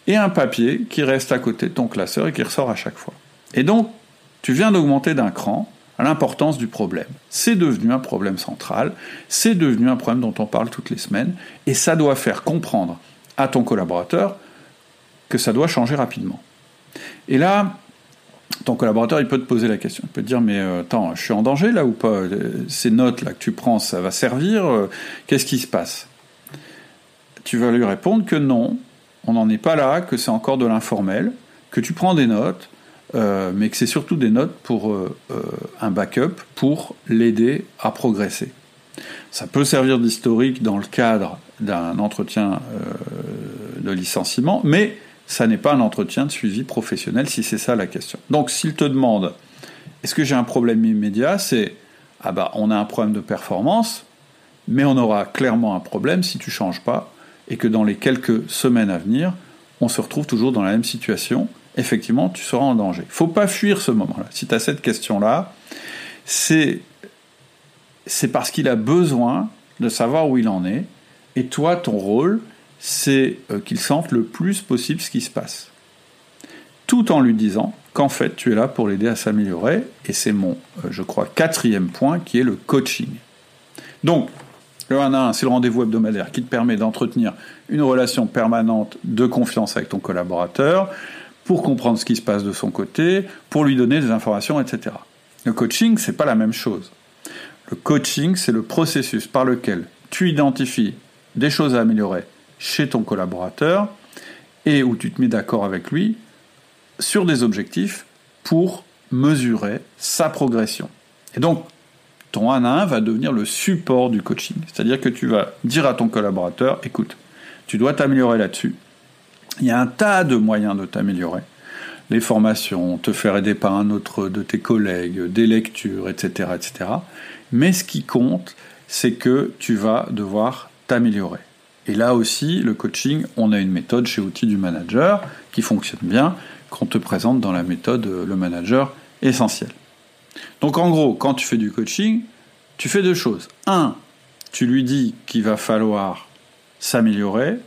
et 0.07 0.15
un 0.15 0.29
papier 0.29 0.87
qui 0.89 1.03
reste 1.03 1.31
à 1.31 1.39
côté 1.39 1.67
de 1.67 1.73
ton 1.73 1.87
classeur 1.87 2.27
et 2.27 2.33
qui 2.33 2.41
ressort 2.41 2.69
à 2.69 2.75
chaque 2.75 2.97
fois. 2.97 3.13
Et 3.53 3.63
donc, 3.63 3.89
tu 4.41 4.53
viens 4.53 4.71
d'augmenter 4.71 5.13
d'un 5.13 5.31
cran 5.31 5.69
l'importance 6.03 6.57
du 6.57 6.67
problème. 6.67 7.07
C'est 7.29 7.55
devenu 7.55 7.91
un 7.91 7.99
problème 7.99 8.37
central, 8.37 8.93
c'est 9.29 9.55
devenu 9.55 9.89
un 9.89 9.95
problème 9.95 10.21
dont 10.21 10.33
on 10.39 10.45
parle 10.45 10.69
toutes 10.69 10.89
les 10.89 10.97
semaines, 10.97 11.33
et 11.65 11.73
ça 11.73 11.95
doit 11.95 12.15
faire 12.15 12.43
comprendre 12.43 12.99
à 13.35 13.47
ton 13.47 13.63
collaborateur 13.63 14.37
que 15.29 15.37
ça 15.37 15.53
doit 15.53 15.67
changer 15.67 15.95
rapidement. 15.95 16.41
Et 17.27 17.37
là, 17.37 17.77
ton 18.65 18.75
collaborateur, 18.75 19.19
il 19.19 19.27
peut 19.27 19.37
te 19.37 19.45
poser 19.45 19.67
la 19.67 19.77
question. 19.77 20.03
Il 20.05 20.09
peut 20.09 20.21
te 20.21 20.27
dire, 20.27 20.41
mais 20.41 20.59
euh, 20.59 20.81
attends, 20.81 21.13
je 21.15 21.21
suis 21.21 21.33
en 21.33 21.41
danger 21.41 21.71
là 21.71 21.85
ou 21.85 21.91
pas? 21.91 22.07
Euh, 22.07 22.65
Ces 22.67 22.91
notes 22.91 23.21
là 23.21 23.33
que 23.33 23.39
tu 23.39 23.51
prends, 23.51 23.79
ça 23.79 24.01
va 24.01 24.11
servir? 24.11 24.65
Euh, 24.65 24.89
Qu'est-ce 25.27 25.45
qui 25.45 25.57
se 25.57 25.67
passe? 25.67 26.07
Tu 27.43 27.57
vas 27.57 27.71
lui 27.71 27.85
répondre 27.85 28.25
que 28.25 28.35
non, 28.35 28.77
on 29.27 29.33
n'en 29.33 29.49
est 29.49 29.57
pas 29.57 29.75
là, 29.75 30.01
que 30.01 30.17
c'est 30.17 30.31
encore 30.31 30.57
de 30.57 30.65
l'informel, 30.65 31.31
que 31.69 31.81
tu 31.81 31.93
prends 31.93 32.15
des 32.15 32.27
notes, 32.27 32.69
mais 33.13 33.69
que 33.69 33.77
c'est 33.77 33.85
surtout 33.85 34.15
des 34.15 34.29
notes 34.29 34.55
pour 34.63 34.95
un 35.81 35.91
backup 35.91 36.41
pour 36.55 36.95
l'aider 37.07 37.65
à 37.79 37.91
progresser. 37.91 38.51
Ça 39.31 39.47
peut 39.47 39.65
servir 39.65 39.99
d'historique 39.99 40.63
dans 40.63 40.77
le 40.77 40.85
cadre 40.85 41.37
d'un 41.59 41.99
entretien 41.99 42.61
de 43.79 43.91
licenciement, 43.91 44.61
mais 44.63 44.97
ça 45.27 45.45
n'est 45.45 45.57
pas 45.57 45.73
un 45.73 45.81
entretien 45.81 46.25
de 46.25 46.31
suivi 46.31 46.63
professionnel 46.63 47.29
si 47.29 47.43
c'est 47.43 47.57
ça 47.57 47.75
la 47.75 47.85
question. 47.85 48.17
Donc 48.29 48.49
s'il 48.49 48.73
te 48.73 48.85
demande 48.85 49.33
est-ce 50.03 50.15
que 50.15 50.23
j'ai 50.23 50.35
un 50.35 50.43
problème 50.43 50.85
immédiat, 50.85 51.37
c'est 51.37 51.75
ah 52.21 52.31
bah 52.31 52.51
on 52.53 52.71
a 52.71 52.75
un 52.75 52.85
problème 52.85 53.13
de 53.13 53.19
performance, 53.19 54.05
mais 54.67 54.85
on 54.85 54.97
aura 54.97 55.25
clairement 55.25 55.75
un 55.75 55.79
problème 55.79 56.23
si 56.23 56.37
tu 56.37 56.49
changes 56.51 56.81
pas 56.81 57.13
et 57.49 57.57
que 57.57 57.67
dans 57.67 57.83
les 57.83 57.95
quelques 57.95 58.49
semaines 58.49 58.89
à 58.89 58.97
venir, 58.97 59.33
on 59.81 59.87
se 59.87 60.01
retrouve 60.01 60.25
toujours 60.25 60.51
dans 60.51 60.63
la 60.63 60.71
même 60.71 60.83
situation. 60.83 61.47
Effectivement, 61.77 62.29
tu 62.29 62.43
seras 62.43 62.63
en 62.63 62.75
danger. 62.75 63.03
Faut 63.09 63.27
pas 63.27 63.47
fuir 63.47 63.81
ce 63.81 63.91
moment-là. 63.91 64.25
Si 64.31 64.47
tu 64.47 64.55
as 64.55 64.59
cette 64.59 64.81
question-là, 64.81 65.53
c'est 66.25 66.81
c'est 68.07 68.29
parce 68.29 68.51
qu'il 68.51 68.67
a 68.67 68.75
besoin 68.75 69.49
de 69.79 69.89
savoir 69.89 70.29
où 70.29 70.37
il 70.37 70.47
en 70.47 70.65
est. 70.65 70.85
Et 71.35 71.47
toi, 71.47 71.75
ton 71.75 71.97
rôle, 71.97 72.39
c'est 72.79 73.37
euh, 73.51 73.59
qu'il 73.59 73.79
sente 73.79 74.11
le 74.11 74.23
plus 74.23 74.61
possible 74.61 75.01
ce 75.01 75.11
qui 75.11 75.21
se 75.21 75.29
passe. 75.29 75.69
Tout 76.87 77.11
en 77.11 77.19
lui 77.19 77.33
disant 77.33 77.75
qu'en 77.93 78.09
fait, 78.09 78.35
tu 78.35 78.51
es 78.51 78.55
là 78.55 78.67
pour 78.67 78.87
l'aider 78.87 79.07
à 79.07 79.15
s'améliorer. 79.15 79.83
Et 80.05 80.13
c'est 80.13 80.31
mon, 80.31 80.57
euh, 80.83 80.87
je 80.89 81.03
crois, 81.03 81.27
quatrième 81.35 81.89
point 81.89 82.19
qui 82.19 82.39
est 82.39 82.43
le 82.43 82.55
coaching. 82.55 83.09
Donc, 84.03 84.29
le 84.89 84.99
1 84.99 85.13
à 85.13 85.29
1, 85.29 85.33
c'est 85.33 85.45
le 85.45 85.51
rendez-vous 85.51 85.83
hebdomadaire 85.83 86.31
qui 86.31 86.41
te 86.41 86.49
permet 86.49 86.75
d'entretenir 86.77 87.33
une 87.69 87.81
relation 87.81 88.25
permanente 88.27 88.97
de 89.03 89.25
confiance 89.25 89.75
avec 89.75 89.89
ton 89.89 89.99
collaborateur, 89.99 90.89
pour 91.43 91.63
comprendre 91.63 91.97
ce 91.97 92.03
qui 92.03 92.15
se 92.15 92.21
passe 92.21 92.43
de 92.43 92.51
son 92.51 92.71
côté, 92.71 93.25
pour 93.49 93.63
lui 93.63 93.75
donner 93.75 94.01
des 94.01 94.11
informations, 94.11 94.59
etc. 94.59 94.95
Le 95.45 95.53
coaching, 95.53 95.97
c'est 95.97 96.17
pas 96.17 96.25
la 96.25 96.35
même 96.35 96.51
chose. 96.51 96.91
Le 97.69 97.77
coaching, 97.77 98.35
c'est 98.35 98.51
le 98.51 98.63
processus 98.63 99.27
par 99.27 99.45
lequel 99.45 99.85
tu 100.09 100.29
identifies 100.29 100.93
des 101.35 101.49
choses 101.49 101.73
à 101.73 101.81
améliorer 101.81 102.23
chez 102.59 102.89
ton 102.89 103.01
collaborateur 103.03 103.87
et 104.65 104.83
où 104.83 104.95
tu 104.97 105.11
te 105.11 105.21
mets 105.21 105.29
d'accord 105.29 105.63
avec 105.63 105.91
lui 105.91 106.17
sur 106.99 107.25
des 107.25 107.43
objectifs 107.43 108.05
pour 108.43 108.83
mesurer 109.11 109.79
sa 109.97 110.29
progression. 110.29 110.89
Et 111.35 111.39
donc, 111.39 111.63
ton 112.31 112.51
1 112.51 112.63
à 112.65 112.69
1 112.83 112.85
va 112.85 113.01
devenir 113.01 113.31
le 113.31 113.45
support 113.45 114.09
du 114.09 114.21
coaching. 114.21 114.57
C'est-à-dire 114.67 114.99
que 114.99 115.09
tu 115.09 115.27
vas 115.27 115.53
dire 115.63 115.85
à 115.85 115.93
ton 115.93 116.07
collaborateur, 116.07 116.79
écoute, 116.83 117.17
tu 117.67 117.77
dois 117.77 117.93
t'améliorer 117.93 118.37
là-dessus. 118.37 118.75
Il 119.59 119.67
y 119.67 119.71
a 119.71 119.79
un 119.79 119.87
tas 119.87 120.23
de 120.23 120.35
moyens 120.35 120.77
de 120.77 120.85
t'améliorer. 120.85 121.41
Les 122.09 122.21
formations, 122.21 122.97
te 122.97 123.11
faire 123.11 123.35
aider 123.35 123.53
par 123.53 123.73
un 123.73 123.89
autre 123.89 124.29
de 124.29 124.41
tes 124.41 124.59
collègues, 124.59 125.31
des 125.31 125.47
lectures, 125.47 126.09
etc., 126.09 126.51
etc. 126.55 126.89
Mais 127.51 127.73
ce 127.73 127.83
qui 127.83 128.03
compte, 128.03 128.55
c'est 128.87 129.13
que 129.13 129.51
tu 129.59 129.75
vas 129.75 130.07
devoir 130.11 130.69
t'améliorer. 130.87 131.39
Et 131.87 131.95
là 131.95 132.15
aussi, 132.15 132.59
le 132.59 132.73
coaching, 132.73 133.23
on 133.35 133.51
a 133.51 133.59
une 133.59 133.71
méthode 133.71 134.07
chez 134.07 134.21
Outils 134.21 134.47
du 134.47 134.57
Manager 134.57 135.21
qui 135.51 135.61
fonctionne 135.61 135.99
bien, 136.03 136.35
qu'on 136.69 136.85
te 136.85 136.97
présente 136.97 137.39
dans 137.39 137.51
la 137.51 137.63
méthode 137.63 138.05
le 138.05 138.35
manager 138.35 138.93
essentiel. 139.21 139.69
Donc 140.61 140.77
en 140.77 140.89
gros, 140.89 141.13
quand 141.13 141.33
tu 141.33 141.45
fais 141.45 141.57
du 141.57 141.71
coaching, 141.71 142.21
tu 142.77 142.89
fais 142.89 143.01
deux 143.01 143.13
choses. 143.13 143.47
Un, 143.65 143.95
tu 144.51 144.65
lui 144.65 144.83
dis 144.83 145.15
qu'il 145.25 145.43
va 145.43 145.57
falloir 145.57 146.27
s'améliorer 146.79 147.57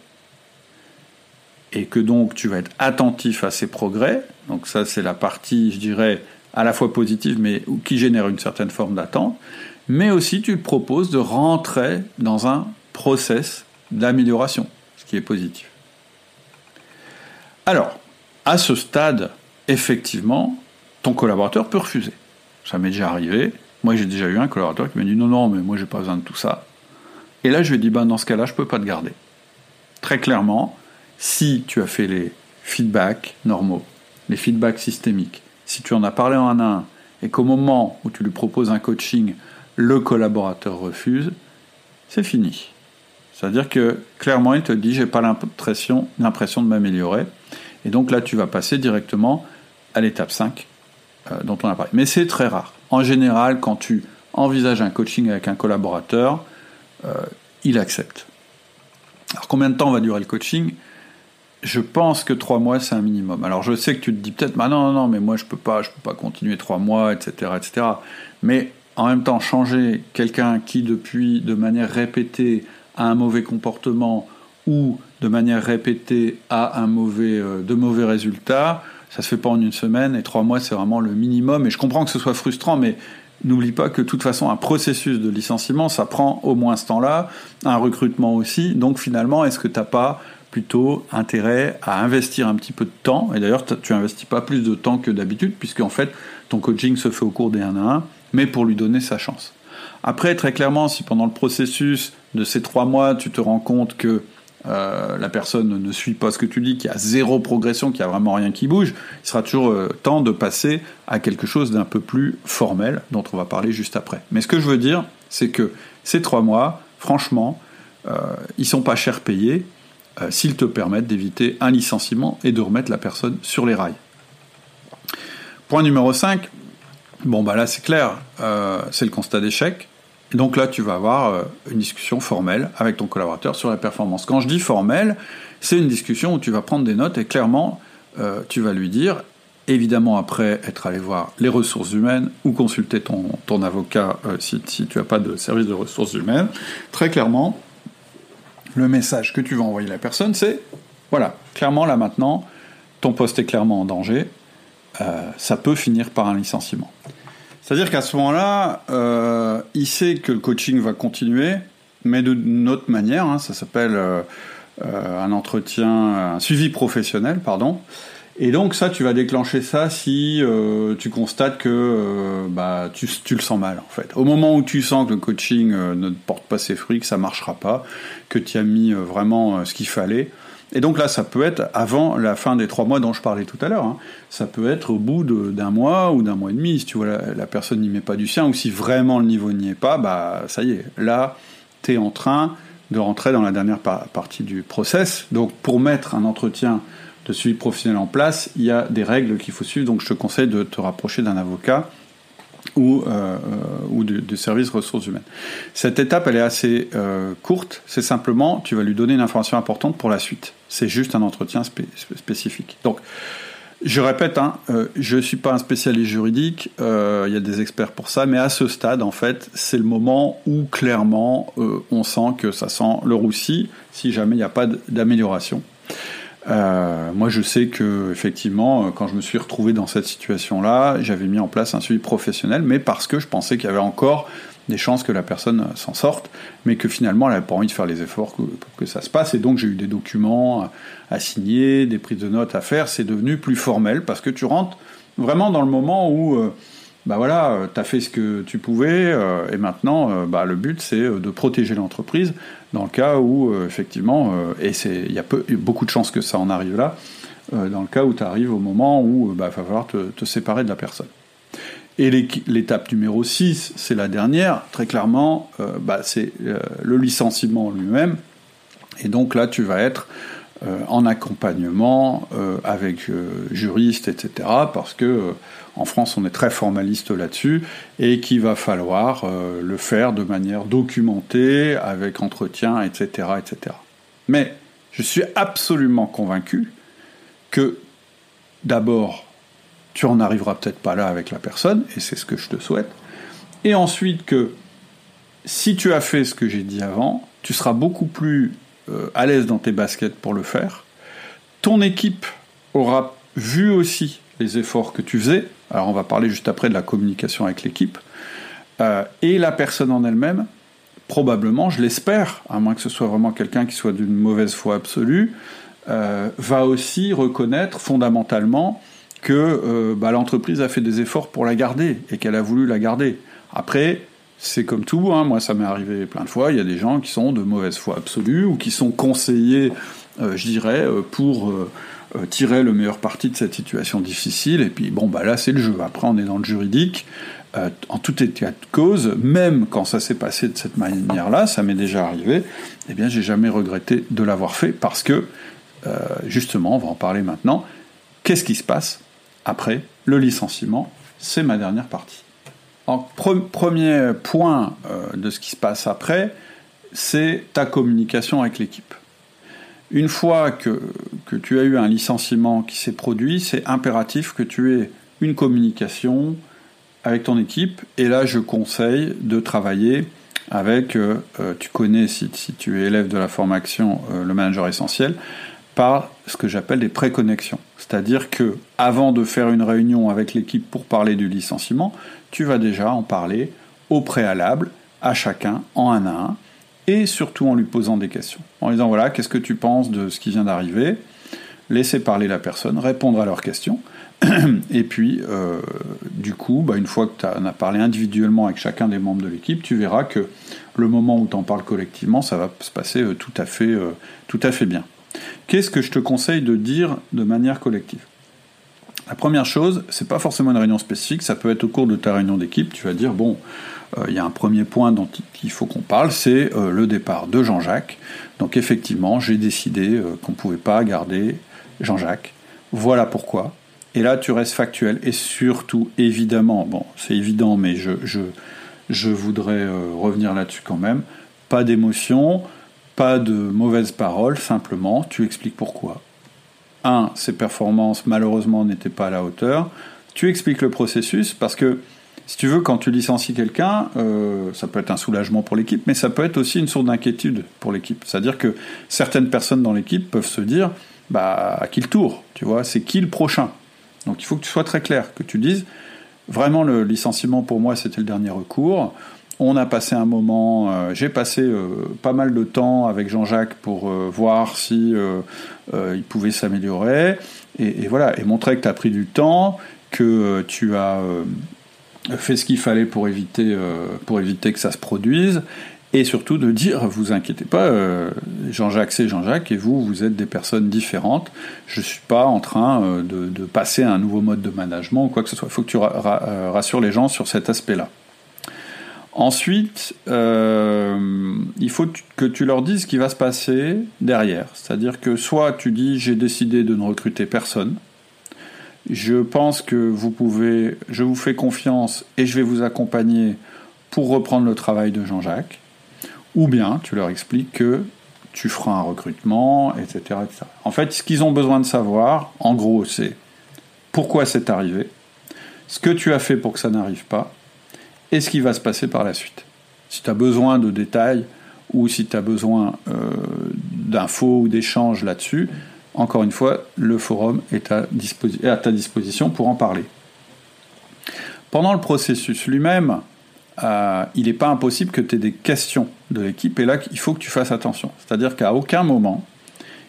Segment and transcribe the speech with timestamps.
[1.73, 4.25] et que donc tu vas être attentif à ses progrès.
[4.49, 6.23] Donc ça, c'est la partie, je dirais,
[6.55, 9.39] à la fois positive, mais qui génère une certaine forme d'attente.
[9.89, 14.67] Mais aussi, tu proposes de rentrer dans un process d'amélioration,
[14.97, 15.69] ce qui est positif.
[17.67, 17.99] Alors,
[18.45, 19.31] à ce stade,
[19.69, 20.57] effectivement,
[21.03, 22.13] ton collaborateur peut refuser.
[22.71, 23.53] Ça m'est déjà arrivé.
[23.83, 25.99] Moi, j'ai déjà eu un collaborateur qui m'a dit non, non, mais moi, j'ai pas
[25.99, 26.65] besoin de tout ça.
[27.43, 29.11] Et là, je lui ai dit, ben, dans ce cas-là, je peux pas te garder.
[30.03, 30.77] Très clairement,
[31.19, 33.83] si tu as fait les feedbacks normaux,
[34.29, 36.85] les feedbacks systémiques, si tu en as parlé en un à un,
[37.23, 39.35] et qu'au moment où tu lui proposes un coaching,
[39.75, 41.33] le collaborateur refuse,
[42.09, 42.69] c'est fini.
[43.33, 47.27] C'est-à-dire que clairement, il te dit j'ai pas l'impression, de m'améliorer.
[47.85, 49.45] Et donc là, tu vas passer directement
[49.95, 50.63] à l'étape 5 euh,
[51.45, 51.91] dont on a parlé.
[51.93, 52.73] Mais c'est très rare.
[52.91, 56.45] En général, quand tu envisages un coaching avec un collaborateur,
[57.05, 57.15] euh,
[57.65, 58.27] il accepte.
[59.33, 60.75] Alors combien de temps va durer le coaching?
[61.63, 63.45] Je pense que trois mois, c'est un minimum.
[63.45, 65.45] Alors je sais que tu te dis peut-être, bah non, non, non, mais moi je
[65.45, 67.87] peux pas, je peux pas continuer trois mois, etc., etc.
[68.43, 72.65] Mais en même temps, changer quelqu'un qui depuis, de manière répétée,
[72.97, 74.29] à un mauvais comportement
[74.67, 79.49] ou de manière répétée à un mauvais, euh, de mauvais résultats, ça se fait pas
[79.49, 81.67] en une semaine et trois mois c'est vraiment le minimum.
[81.67, 82.97] Et je comprends que ce soit frustrant, mais
[83.45, 86.87] n'oublie pas que de toute façon un processus de licenciement ça prend au moins ce
[86.87, 87.31] temps-là,
[87.65, 88.75] un recrutement aussi.
[88.75, 92.91] Donc finalement, est-ce que tu n'as pas plutôt intérêt à investir un petit peu de
[93.03, 93.31] temps?
[93.35, 96.13] Et d'ailleurs, tu investis pas plus de temps que d'habitude puisque en fait
[96.49, 99.19] ton coaching se fait au cours des 1 à 1, mais pour lui donner sa
[99.19, 99.53] chance.
[100.03, 103.97] Après, très clairement, si pendant le processus de ces trois mois, tu te rends compte
[103.97, 104.23] que
[104.67, 107.91] euh, la personne ne suit pas ce que tu dis, qu'il y a zéro progression,
[107.91, 108.95] qu'il n'y a vraiment rien qui bouge,
[109.25, 113.25] il sera toujours euh, temps de passer à quelque chose d'un peu plus formel, dont
[113.33, 114.21] on va parler juste après.
[114.31, 115.73] Mais ce que je veux dire, c'est que
[116.05, 117.61] ces trois mois, franchement,
[118.07, 118.17] euh,
[118.59, 119.67] ils sont pas cher payés
[120.29, 123.95] s'ils te permettent d'éviter un licenciement et de remettre la personne sur les rails.
[125.69, 126.47] Point numéro 5,
[127.25, 128.19] bon bah là c'est clair,
[128.91, 129.89] c'est le constat d'échec.
[130.35, 134.27] Donc là, tu vas avoir euh, une discussion formelle avec ton collaborateur sur la performance.
[134.27, 135.17] Quand je dis formelle,
[135.61, 137.81] c'est une discussion où tu vas prendre des notes et clairement,
[138.19, 139.23] euh, tu vas lui dire,
[139.67, 144.87] évidemment après être allé voir les ressources humaines ou consulter ton, avocat euh, si, si,
[144.87, 146.49] tu n'as pas de service de ressources humaines,
[146.93, 147.59] très clairement,
[148.77, 150.61] le message que tu vas envoyer à la personne, c'est,
[151.11, 152.47] voilà, clairement là maintenant,
[153.01, 154.29] ton poste est clairement en danger,
[155.39, 156.93] ça peut finir par un licenciement.
[157.63, 161.55] C'est-à-dire qu'à ce moment-là, euh, il sait que le coaching va continuer,
[162.05, 163.27] mais d'une autre manière.
[163.27, 164.23] Hein, ça s'appelle euh,
[164.85, 167.81] euh, un entretien, un suivi professionnel, pardon.
[168.39, 170.43] Et donc ça, tu vas déclencher ça si
[170.99, 174.13] tu constates que bah, tu, tu, le sens mal en fait.
[174.15, 177.19] Au moment où tu sens que le coaching ne porte pas ses fruits, que ça
[177.19, 177.85] marchera pas,
[178.31, 180.31] que tu as mis vraiment ce qu'il fallait,
[180.73, 183.45] et donc là, ça peut être avant la fin des trois mois dont je parlais
[183.45, 183.85] tout à l'heure.
[183.85, 183.97] Hein.
[184.29, 187.07] Ça peut être au bout d'un mois ou d'un mois et demi, si tu vois
[187.07, 189.99] la, personne n'y met pas du sien, ou si vraiment le niveau n'y est pas,
[189.99, 191.37] bah ça y est, là,
[191.83, 192.57] tu es en train
[192.91, 195.27] de rentrer dans la dernière partie du process.
[195.33, 196.81] Donc pour mettre un entretien
[197.27, 200.07] de suivi professionnel en place, il y a des règles qu'il faut suivre, donc je
[200.07, 201.91] te conseille de te rapprocher d'un avocat
[202.77, 203.37] ou, euh,
[203.91, 205.23] ou du, service ressources humaines.
[205.75, 207.83] Cette étape, elle est assez euh, courte.
[207.87, 210.55] C'est simplement, tu vas lui donner une information importante pour la suite.
[210.69, 212.79] C'est juste un entretien spécifique.
[212.85, 212.99] Donc,
[213.83, 217.41] je répète, hein, euh, je ne suis pas un spécialiste juridique, euh, il y a
[217.41, 221.53] des experts pour ça, mais à ce stade, en fait, c'est le moment où clairement
[221.57, 225.63] euh, on sent que ça sent le roussi si jamais il n'y a pas d'amélioration.
[226.49, 231.01] Euh, moi, je sais que effectivement, euh, quand je me suis retrouvé dans cette situation-là,
[231.03, 233.79] j'avais mis en place un suivi professionnel, mais parce que je pensais qu'il y avait
[233.79, 234.29] encore
[234.69, 236.31] des chances que la personne s'en sorte,
[236.65, 239.11] mais que finalement, elle n'avait pas envie de faire les efforts pour que ça se
[239.11, 239.35] passe.
[239.35, 240.71] Et donc, j'ai eu des documents
[241.11, 242.89] à signer, des prises de notes à faire.
[242.89, 244.79] C'est devenu plus formel parce que tu rentres
[245.19, 246.53] vraiment dans le moment où euh,
[247.07, 249.15] bah voilà, euh, tu as fait ce que tu pouvais,
[249.53, 252.35] et maintenant, euh, bah, le but, c'est de protéger l'entreprise
[252.73, 256.51] dans le cas où, effectivement, et il y a beaucoup de chances que ça en
[256.51, 256.97] arrive là,
[257.53, 260.63] dans le cas où tu arrives au moment où il bah, va falloir te, séparer
[260.63, 261.09] de la personne.
[262.01, 262.11] Et
[262.47, 268.17] l'étape numéro 6, c'est la dernière, très clairement, euh, bah, c'est euh, le licenciement lui-même.
[269.05, 270.09] Et donc là, tu vas être
[270.65, 272.27] euh, en accompagnement
[272.65, 273.11] avec
[273.51, 274.49] juristes, etc.
[274.73, 275.35] Parce que
[275.77, 277.63] en France, on est très formaliste là-dessus,
[277.99, 283.77] et qu'il va falloir le faire de manière documentée, avec entretien, etc., etc.
[284.29, 284.55] Mais
[284.93, 286.73] je suis absolument convaincu
[287.51, 287.79] que
[288.65, 289.25] d'abord,
[289.95, 292.61] tu en arriveras peut-être pas là avec la personne, et c'est ce que je te
[292.61, 292.91] souhaite.
[293.65, 294.53] Et ensuite que
[295.45, 298.53] si tu as fait ce que j'ai dit avant, tu seras beaucoup plus
[298.89, 300.85] euh, à l'aise dans tes baskets pour le faire.
[301.63, 302.27] Ton équipe
[302.75, 305.47] aura vu aussi les efforts que tu faisais.
[305.71, 307.99] Alors on va parler juste après de la communication avec l'équipe.
[308.81, 310.47] Euh, et la personne en elle-même,
[311.09, 314.75] probablement, je l'espère, à moins que ce soit vraiment quelqu'un qui soit d'une mauvaise foi
[314.75, 315.33] absolue,
[315.89, 318.81] euh, va aussi reconnaître fondamentalement
[319.23, 322.67] que euh, bah, l'entreprise a fait des efforts pour la garder et qu'elle a voulu
[322.67, 323.19] la garder.
[323.53, 324.03] Après,
[324.39, 326.79] c'est comme tout, hein, moi ça m'est arrivé plein de fois, il y a des
[326.79, 329.73] gens qui sont de mauvaise foi absolue ou qui sont conseillés,
[330.19, 330.87] je dirais,
[332.17, 335.53] euh, tirer le meilleur parti de cette situation difficile, et puis bon, bah là c'est
[335.53, 335.77] le jeu.
[335.85, 337.07] Après, on est dans le juridique.
[337.89, 341.75] en tout état de cause, même quand ça s'est passé de cette manière-là, ça m'est
[341.75, 342.45] déjà arrivé,
[342.89, 345.27] eh bien j'ai jamais regretté de l'avoir fait parce que,
[346.27, 347.65] justement, on va en parler maintenant,
[348.23, 349.01] qu'est-ce qui se passe
[349.45, 350.93] après le licenciement?
[351.19, 352.23] C'est ma dernière partie.
[353.53, 356.35] premier point euh, de ce qui se passe après,
[356.93, 358.95] c'est ta communication avec l'équipe.
[359.91, 360.81] Une fois que,
[361.43, 366.37] tu as eu un licenciement qui s'est produit, c'est impératif que tu aies une communication
[367.05, 367.81] avec ton équipe.
[367.99, 370.07] Et là, je conseille de travailler
[370.51, 375.15] avec, euh, euh, tu connais si, tu es élève de la formation, le manager essentiel,
[375.75, 377.59] par ce que j'appelle des préconnexions.
[377.79, 381.93] C'est-à-dire que avant de faire une réunion avec l'équipe pour parler du licenciement,
[382.31, 383.53] tu vas déjà en parler
[383.89, 384.71] au préalable
[385.03, 386.37] à chacun en un à un
[386.91, 388.41] et surtout en lui posant des questions.
[388.61, 390.97] En lui disant voilà, qu'est-ce que tu penses de ce qui vient d'arriver?
[391.69, 393.81] Laisser parler la personne, répondre à leurs questions.
[394.71, 395.61] Et puis, euh,
[396.11, 399.29] du coup, bah, une fois que tu as parlé individuellement avec chacun des membres de
[399.29, 400.27] l'équipe, tu verras que
[400.77, 403.65] le moment où tu en parles collectivement, ça va se passer euh, tout, à fait,
[403.65, 403.91] euh,
[404.27, 404.85] tout à fait bien.
[405.47, 408.01] Qu'est-ce que je te conseille de dire de manière collective?
[409.11, 411.97] La première chose, c'est pas forcément une réunion spécifique, ça peut être au cours de
[411.97, 413.37] ta réunion d'équipe, tu vas dire bon,
[413.99, 415.09] euh, il y a un premier point dont
[415.43, 417.99] il faut qu'on parle, c'est euh, le départ de Jean-Jacques.
[418.39, 421.35] Donc effectivement, j'ai décidé euh, qu'on ne pouvait pas garder
[421.81, 422.33] Jean-Jacques.
[422.71, 423.53] Voilà pourquoi.
[423.97, 425.01] Et là, tu restes factuel.
[425.03, 428.21] Et surtout, évidemment, bon, c'est évident, mais je, je,
[428.91, 429.67] je voudrais
[430.01, 431.03] revenir là-dessus quand même,
[431.49, 432.43] pas d'émotion.
[432.95, 436.03] Pas de mauvaises paroles, simplement, tu expliques pourquoi.
[436.85, 439.71] Un, ses performances malheureusement n'étaient pas à la hauteur.
[440.15, 441.79] Tu expliques le processus parce que
[442.31, 445.85] si tu veux, quand tu licencies quelqu'un, euh, ça peut être un soulagement pour l'équipe,
[445.89, 448.05] mais ça peut être aussi une source d'inquiétude pour l'équipe.
[448.07, 448.55] C'est-à-dire que
[448.89, 450.71] certaines personnes dans l'équipe peuvent se dire,
[451.11, 453.51] bah, à qui le tour Tu vois, c'est qui le prochain?
[454.07, 455.65] Donc il faut que tu sois très clair, que tu dises,
[456.29, 458.95] vraiment le licenciement pour moi c'était le dernier recours.
[459.41, 461.69] On a passé un moment, euh, j'ai passé euh,
[462.01, 464.95] pas mal de temps avec Jean-Jacques pour voir si
[465.73, 467.17] il pouvait s'améliorer.
[467.59, 469.59] Et, voilà et montrer que tu as pris du temps,
[469.91, 471.01] que tu as
[472.17, 473.57] fait ce qu'il fallait pour éviter
[474.07, 475.43] pour éviter que ça se produise.
[475.93, 477.71] Et surtout de dire vous inquiétez pas
[478.51, 481.33] Jean-Jacques c'est Jean-Jacques et vous vous êtes des personnes différentes.
[481.67, 485.23] Je suis pas en train de, passer à un nouveau mode de management ou quoi
[485.23, 485.49] que ce soit.
[485.49, 487.89] Il faut que tu rassures les gens sur cet aspect là
[489.13, 491.87] Ensuite, euh, il faut
[492.17, 494.47] que tu leur dises ce qui va se passer derrière.
[494.55, 497.75] C'est-à-dire que soit tu dis j'ai décidé de ne recruter personne,
[498.89, 503.37] je pense que vous pouvez, je vous fais confiance et je vais vous accompagner
[503.91, 505.59] pour reprendre le travail de Jean-Jacques,
[506.37, 507.83] ou bien tu leur expliques que
[508.33, 510.45] tu feras un recrutement, etc., etc.
[510.65, 513.17] En fait, ce qu'ils ont besoin de savoir, en gros, c'est
[513.91, 514.89] pourquoi c'est arrivé,
[515.67, 517.33] ce que tu as fait pour que ça n'arrive pas,
[518.13, 519.45] et ce qui va se passer par la suite.
[519.89, 521.25] Si tu as besoin de détails
[521.73, 522.95] ou si tu as besoin euh,
[523.63, 525.49] d'infos ou d'échanges là-dessus,
[525.95, 527.87] encore une fois, le forum est à,
[528.57, 529.85] ta disposition pour en parler.
[531.51, 533.01] Pendant le processus lui-même,
[533.63, 536.99] euh, il n'est pas impossible que tu aies des questions de l'équipe, et là, il
[536.99, 537.91] faut que tu fasses attention.
[537.99, 539.25] C'est-à-dire qu'à aucun moment,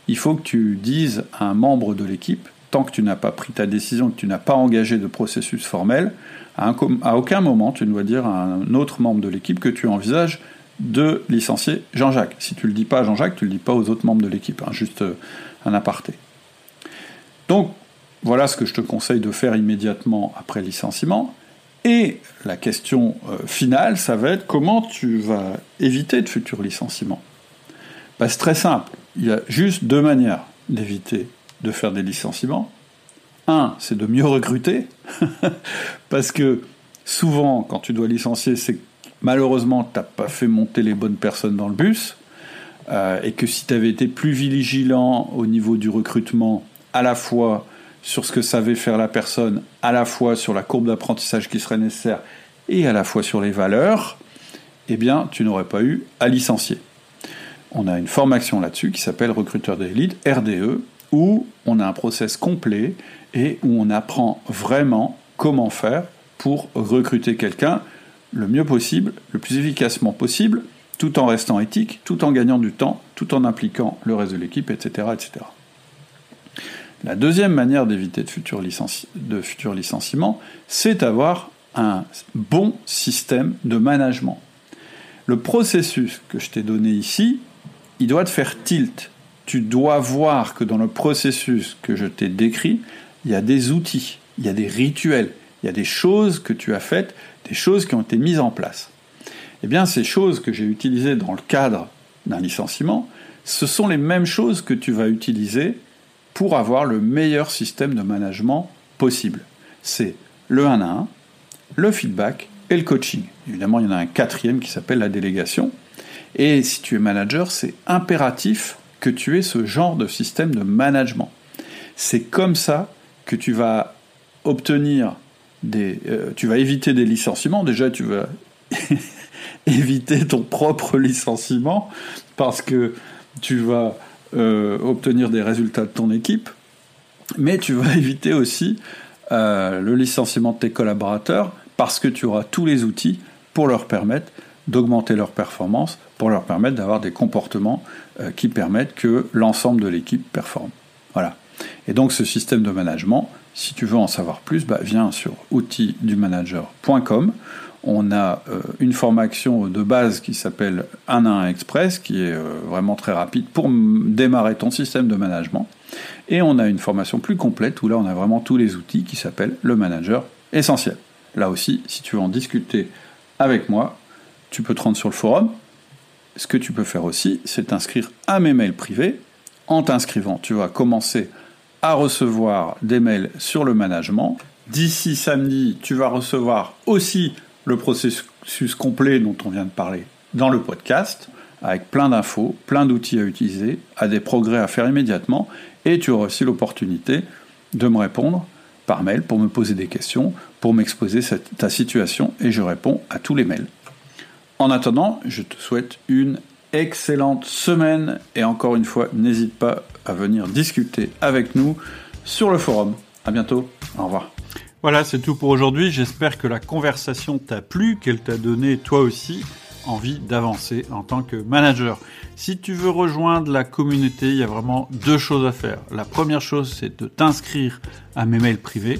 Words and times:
il 0.07 0.17
faut 0.17 0.35
que 0.35 0.41
tu 0.41 0.77
dises 0.81 1.23
à 1.33 1.45
un 1.45 1.53
membre 1.53 1.93
de 1.93 2.03
l'équipe, 2.03 2.47
tant 2.71 2.83
que 2.83 2.91
tu 2.91 3.03
n'as 3.03 3.15
pas 3.15 3.31
pris 3.31 3.53
ta 3.53 3.67
décision, 3.67 4.09
que 4.09 4.19
tu 4.19 4.27
n'as 4.27 4.39
pas 4.39 4.55
engagé 4.55 4.97
de 4.97 5.07
processus 5.07 5.63
formel, 5.63 6.13
à, 6.57 7.15
aucun 7.15 7.41
moment 7.41 7.71
tu 7.71 7.85
ne 7.85 7.91
dois 7.91 8.03
dire 8.03 8.25
à 8.25 8.43
un 8.43 8.73
autre 8.73 9.01
membre 9.01 9.21
de 9.21 9.29
l'équipe 9.29 9.59
que 9.59 9.69
tu 9.69 9.87
envisages 9.87 10.39
de 10.79 11.23
licencier 11.29 11.83
Jean-Jacques. 11.93 12.35
Si 12.39 12.55
tu 12.55 12.65
ne 12.65 12.71
le 12.71 12.75
dis 12.75 12.85
pas 12.85 12.99
à 12.99 13.03
Jean-Jacques, 13.03 13.35
tu 13.35 13.45
ne 13.45 13.49
le 13.49 13.57
dis 13.57 13.63
pas 13.63 13.73
aux 13.73 13.89
autres 13.89 14.05
membres 14.05 14.21
de 14.21 14.27
l'équipe, 14.27 14.61
hein, 14.65 14.71
juste 14.71 15.01
euh, 15.01 15.17
un 15.65 15.73
aparté. 15.73 16.13
Donc, 17.47 17.71
voilà 18.23 18.47
ce 18.47 18.57
que 18.57 18.65
je 18.65 18.73
te 18.73 18.81
conseille 18.81 19.19
de 19.19 19.31
faire 19.31 19.55
immédiatement 19.55 20.33
après 20.37 20.61
licenciement. 20.61 21.35
Et 21.83 22.19
la 22.45 22.57
question 22.57 23.15
euh, 23.29 23.37
finale, 23.45 23.97
ça 23.97 24.15
va 24.15 24.31
être 24.31 24.45
comment 24.45 24.81
tu 24.81 25.17
vas 25.17 25.57
éviter 25.79 26.21
de 26.21 26.29
futurs 26.29 26.61
licenciements? 26.61 27.21
Bah, 28.19 28.29
c'est 28.29 28.37
très 28.37 28.55
simple. 28.55 28.91
Il 29.17 29.25
y 29.25 29.31
a 29.31 29.41
juste 29.47 29.83
deux 29.83 30.01
manières 30.01 30.43
d'éviter 30.69 31.27
de 31.61 31.71
faire 31.71 31.91
des 31.91 32.03
licenciements. 32.03 32.71
Un, 33.47 33.75
c'est 33.79 33.97
de 33.97 34.05
mieux 34.05 34.25
recruter, 34.25 34.87
parce 36.09 36.31
que 36.31 36.61
souvent, 37.05 37.63
quand 37.63 37.79
tu 37.79 37.93
dois 37.93 38.07
licencier, 38.07 38.55
c'est 38.55 38.77
malheureusement, 39.21 39.83
tu 39.83 39.99
n'as 39.99 40.03
pas 40.03 40.27
fait 40.27 40.47
monter 40.47 40.81
les 40.83 40.93
bonnes 40.93 41.15
personnes 41.15 41.55
dans 41.55 41.67
le 41.67 41.73
bus, 41.73 42.17
euh, 42.89 43.21
et 43.23 43.31
que 43.31 43.47
si 43.47 43.65
tu 43.65 43.73
avais 43.73 43.89
été 43.89 44.07
plus 44.07 44.31
vigilant 44.31 45.31
au 45.35 45.45
niveau 45.45 45.77
du 45.77 45.89
recrutement, 45.89 46.63
à 46.93 47.01
la 47.01 47.15
fois 47.15 47.65
sur 48.03 48.25
ce 48.25 48.31
que 48.31 48.41
savait 48.41 48.75
faire 48.75 48.97
la 48.97 49.07
personne, 49.07 49.61
à 49.81 49.91
la 49.91 50.05
fois 50.05 50.35
sur 50.35 50.53
la 50.53 50.63
courbe 50.63 50.87
d'apprentissage 50.87 51.49
qui 51.49 51.59
serait 51.59 51.77
nécessaire, 51.77 52.19
et 52.69 52.87
à 52.87 52.93
la 52.93 53.03
fois 53.03 53.23
sur 53.23 53.41
les 53.41 53.51
valeurs, 53.51 54.17
eh 54.89 54.97
bien, 54.97 55.27
tu 55.31 55.43
n'aurais 55.43 55.65
pas 55.65 55.81
eu 55.81 56.03
à 56.19 56.27
licencier. 56.27 56.77
On 57.71 57.87
a 57.87 57.97
une 57.97 58.07
formation 58.07 58.59
là-dessus 58.59 58.91
qui 58.91 59.01
s'appelle 59.01 59.31
Recruteur 59.31 59.77
d'élite, 59.77 60.17
RDE, 60.27 60.81
où 61.11 61.45
on 61.65 61.79
a 61.79 61.87
un 61.87 61.93
process 61.93 62.37
complet 62.37 62.95
et 63.33 63.59
où 63.63 63.81
on 63.81 63.89
apprend 63.89 64.41
vraiment 64.47 65.17
comment 65.37 65.69
faire 65.69 66.05
pour 66.37 66.69
recruter 66.73 67.35
quelqu'un 67.35 67.81
le 68.33 68.47
mieux 68.47 68.65
possible, 68.65 69.13
le 69.31 69.39
plus 69.39 69.57
efficacement 69.57 70.13
possible, 70.13 70.63
tout 70.97 71.19
en 71.19 71.25
restant 71.25 71.59
éthique, 71.59 71.99
tout 72.05 72.23
en 72.23 72.31
gagnant 72.31 72.59
du 72.59 72.71
temps, 72.71 73.01
tout 73.15 73.33
en 73.33 73.43
impliquant 73.43 73.97
le 74.05 74.15
reste 74.15 74.31
de 74.31 74.37
l'équipe, 74.37 74.69
etc., 74.69 75.07
etc. 75.13 75.45
La 77.03 77.15
deuxième 77.15 77.53
manière 77.53 77.87
d'éviter 77.87 78.23
de 78.23 78.29
futurs, 78.29 78.61
licenciements, 79.73 80.39
c'est 80.67 81.01
d'avoir 81.01 81.49
un 81.73 82.03
bon 82.35 82.75
système 82.85 83.55
de 83.63 83.77
management. 83.77 84.39
Le 85.25 85.39
processus 85.39 86.21
que 86.29 86.39
je 86.39 86.51
t'ai 86.51 86.61
donné 86.61 86.89
ici, 86.89 87.39
il 87.99 88.07
doit 88.07 88.23
te 88.23 88.29
faire 88.29 88.61
tilt. 88.63 89.09
Tu 89.45 89.61
dois 89.61 89.99
voir 89.99 90.53
que 90.53 90.63
dans 90.63 90.77
le 90.77 90.87
processus 90.87 91.77
que 91.81 91.95
je 91.95 92.05
t'ai 92.05 92.29
décrit, 92.29 92.81
il 93.25 93.31
y 93.31 93.35
a 93.35 93.41
des 93.41 93.71
outils, 93.71 94.19
il 94.37 94.45
y 94.45 94.49
a 94.49 94.53
des 94.53 94.67
rituels, 94.67 95.31
il 95.61 95.67
y 95.67 95.69
a 95.69 95.73
des 95.73 95.83
choses 95.83 96.39
que 96.39 96.53
tu 96.53 96.73
as 96.73 96.79
faites, 96.79 97.13
des 97.47 97.55
choses 97.55 97.85
qui 97.85 97.95
ont 97.95 98.01
été 98.01 98.17
mises 98.17 98.39
en 98.39 98.51
place. 98.51 98.89
Eh 99.63 99.67
bien, 99.67 99.85
ces 99.85 100.03
choses 100.03 100.39
que 100.39 100.51
j'ai 100.51 100.65
utilisées 100.65 101.15
dans 101.15 101.33
le 101.33 101.41
cadre 101.47 101.87
d'un 102.25 102.39
licenciement, 102.39 103.07
ce 103.43 103.67
sont 103.67 103.87
les 103.87 103.97
mêmes 103.97 104.25
choses 104.25 104.61
que 104.61 104.73
tu 104.73 104.91
vas 104.91 105.07
utiliser 105.07 105.77
pour 106.33 106.57
avoir 106.57 106.85
le 106.85 106.99
meilleur 106.99 107.51
système 107.51 107.93
de 107.93 108.01
management 108.01 108.69
possible. 108.97 109.41
C'est 109.83 110.15
le 110.47 110.65
1 110.65 110.81
à 110.81 110.85
1, 110.85 111.07
le 111.75 111.91
feedback 111.91 112.49
et 112.69 112.77
le 112.77 112.83
coaching. 112.83 113.23
Évidemment, 113.47 113.79
il 113.79 113.85
y 113.85 113.87
en 113.87 113.91
a 113.91 113.97
un 113.97 114.05
quatrième 114.05 114.59
qui 114.59 114.69
s'appelle 114.69 114.99
la 114.99 115.09
délégation. 115.09 115.71
Et 116.35 116.63
si 116.63 116.81
tu 116.81 116.95
es 116.95 116.99
manager, 116.99 117.51
c'est 117.51 117.73
impératif 117.87 118.77
que 119.01 119.09
tu 119.09 119.37
aies 119.37 119.41
ce 119.41 119.65
genre 119.65 119.97
de 119.97 120.07
système 120.07 120.55
de 120.55 120.63
management. 120.63 121.29
C'est 121.97 122.21
comme 122.21 122.55
ça 122.55 122.89
que 123.25 123.35
tu 123.35 123.51
vas 123.51 123.95
obtenir 124.45 125.15
des, 125.63 125.99
euh, 126.07 126.31
tu 126.35 126.47
vas 126.47 126.57
éviter 126.57 126.93
des 126.93 127.05
licenciements. 127.05 127.63
Déjà, 127.63 127.89
tu 127.89 128.03
vas 128.03 128.29
éviter 129.65 130.25
ton 130.25 130.41
propre 130.41 130.97
licenciement 130.97 131.89
parce 132.37 132.61
que 132.61 132.93
tu 133.41 133.57
vas 133.57 133.97
euh, 134.35 134.79
obtenir 134.79 135.29
des 135.29 135.41
résultats 135.41 135.81
de 135.81 135.87
ton 135.87 136.11
équipe, 136.11 136.49
mais 137.37 137.57
tu 137.57 137.73
vas 137.73 137.93
éviter 137.97 138.33
aussi 138.33 138.79
euh, 139.31 139.81
le 139.81 139.95
licenciement 139.95 140.53
de 140.53 140.59
tes 140.59 140.71
collaborateurs 140.71 141.53
parce 141.75 141.99
que 141.99 142.07
tu 142.07 142.25
auras 142.25 142.43
tous 142.43 142.65
les 142.65 142.83
outils 142.83 143.19
pour 143.53 143.67
leur 143.67 143.87
permettre 143.87 144.31
d'augmenter 144.67 145.15
leur 145.15 145.31
performance, 145.31 145.97
pour 146.17 146.29
leur 146.29 146.43
permettre 146.43 146.75
d'avoir 146.75 146.99
des 146.99 147.11
comportements 147.11 147.83
qui 148.35 148.49
permettent 148.49 148.93
que 148.93 149.27
l'ensemble 149.33 149.81
de 149.81 149.87
l'équipe 149.87 150.31
performe. 150.31 150.69
Voilà. 151.13 151.37
Et 151.87 151.93
donc 151.93 152.11
ce 152.11 152.25
système 152.25 152.63
de 152.63 152.71
management, 152.71 153.29
si 153.53 153.73
tu 153.73 153.85
veux 153.85 153.97
en 153.97 154.07
savoir 154.07 154.39
plus, 154.39 154.65
bah, 154.65 154.79
viens 154.81 155.11
sur 155.11 155.33
outildumanager.com. 155.51 157.33
On 157.83 158.11
a 158.11 158.43
euh, 158.47 158.61
une 158.79 158.93
formation 158.93 159.67
de 159.67 159.81
base 159.81 160.19
qui 160.19 160.35
s'appelle 160.35 160.85
1 161.07 161.25
à 161.25 161.29
1 161.29 161.47
Express, 161.47 161.97
qui 161.97 162.21
est 162.21 162.31
euh, 162.31 162.59
vraiment 162.67 162.95
très 162.95 163.11
rapide 163.11 163.45
pour 163.51 163.69
démarrer 163.69 164.55
ton 164.55 164.69
système 164.69 165.07
de 165.07 165.15
management. 165.15 165.67
Et 166.29 166.41
on 166.41 166.59
a 166.59 166.67
une 166.67 166.77
formation 166.77 167.19
plus 167.19 167.35
complète 167.35 167.81
où 167.81 167.87
là 167.87 167.97
on 167.97 168.05
a 168.05 168.13
vraiment 168.13 168.39
tous 168.39 168.55
les 168.55 168.75
outils 168.75 169.03
qui 169.03 169.15
s'appellent 169.15 169.55
le 169.63 169.75
manager 169.75 170.23
essentiel. 170.53 170.97
Là 171.35 171.49
aussi, 171.49 171.81
si 171.87 172.03
tu 172.03 172.15
veux 172.15 172.21
en 172.21 172.29
discuter 172.29 172.89
avec 173.39 173.67
moi, 173.67 173.97
tu 174.51 174.61
peux 174.61 174.75
te 174.75 174.81
rendre 174.81 174.97
sur 174.97 175.09
le 175.09 175.15
forum. 175.15 175.49
Ce 176.35 176.47
que 176.47 176.57
tu 176.57 176.71
peux 176.71 176.83
faire 176.83 177.03
aussi, 177.03 177.41
c'est 177.45 177.67
t'inscrire 177.67 178.11
à 178.27 178.39
mes 178.39 178.53
mails 178.53 178.73
privés. 178.73 179.19
En 179.67 179.83
t'inscrivant, 179.83 180.39
tu 180.41 180.53
vas 180.53 180.69
commencer 180.69 181.29
à 181.81 181.93
recevoir 181.93 182.77
des 182.81 182.99
mails 182.99 183.29
sur 183.37 183.63
le 183.63 183.73
management. 183.73 184.37
D'ici 184.67 185.15
samedi, 185.15 185.77
tu 185.81 185.95
vas 185.95 186.07
recevoir 186.07 186.75
aussi 186.85 187.33
le 187.65 187.77
processus 187.77 188.75
complet 188.75 189.19
dont 189.19 189.35
on 189.45 189.49
vient 189.49 189.65
de 189.65 189.69
parler 189.69 190.05
dans 190.33 190.49
le 190.49 190.61
podcast, 190.61 191.29
avec 191.61 191.91
plein 191.91 192.09
d'infos, 192.09 192.55
plein 192.65 192.85
d'outils 192.85 193.19
à 193.19 193.23
utiliser, 193.23 193.79
à 193.97 194.07
des 194.07 194.19
progrès 194.19 194.57
à 194.57 194.67
faire 194.67 194.87
immédiatement, 194.87 195.47
et 195.85 195.99
tu 195.99 196.11
auras 196.11 196.27
aussi 196.27 196.43
l'opportunité 196.43 197.21
de 197.73 197.87
me 197.87 197.97
répondre 197.97 198.45
par 198.85 199.03
mail 199.03 199.21
pour 199.21 199.39
me 199.39 199.47
poser 199.47 199.73
des 199.73 199.87
questions, 199.87 200.33
pour 200.59 200.73
m'exposer 200.73 201.19
ta 201.57 201.69
situation, 201.69 202.33
et 202.39 202.51
je 202.51 202.61
réponds 202.61 203.01
à 203.09 203.19
tous 203.19 203.35
les 203.35 203.43
mails. 203.45 203.67
En 204.61 204.69
attendant, 204.69 205.19
je 205.25 205.41
te 205.41 205.55
souhaite 205.59 205.97
une 206.07 206.39
excellente 206.71 207.45
semaine, 207.45 208.19
et 208.35 208.43
encore 208.43 208.75
une 208.75 208.85
fois, 208.85 209.07
n'hésite 209.11 209.57
pas 209.57 209.81
à 210.05 210.13
venir 210.13 210.47
discuter 210.47 211.09
avec 211.19 211.55
nous 211.55 211.77
sur 212.25 212.51
le 212.51 212.59
forum. 212.59 212.93
À 213.25 213.31
bientôt. 213.31 213.67
Au 213.97 214.03
revoir. 214.03 214.29
Voilà, 214.83 215.03
c'est 215.03 215.17
tout 215.17 215.33
pour 215.33 215.49
aujourd'hui. 215.49 215.89
J'espère 215.89 216.37
que 216.37 216.47
la 216.47 216.59
conversation 216.59 217.39
t'a 217.39 217.63
plu, 217.63 217.97
qu'elle 217.99 218.19
t'a 218.19 218.37
donné 218.37 218.77
toi 218.77 218.99
aussi 218.99 219.43
envie 219.87 220.19
d'avancer 220.19 220.85
en 220.91 221.01
tant 221.01 221.23
que 221.23 221.37
manager. 221.37 221.97
Si 222.35 222.59
tu 222.59 222.73
veux 222.73 222.91
rejoindre 222.91 223.51
la 223.51 223.63
communauté, 223.63 224.27
il 224.27 224.35
y 224.35 224.43
a 224.43 224.47
vraiment 224.47 224.87
deux 224.91 225.17
choses 225.17 225.47
à 225.47 225.51
faire. 225.51 225.79
La 225.89 226.05
première 226.05 226.41
chose, 226.41 226.71
c'est 226.71 227.01
de 227.01 227.07
t'inscrire 227.07 227.81
à 228.15 228.27
mes 228.27 228.37
mails 228.37 228.59
privés. 228.59 228.99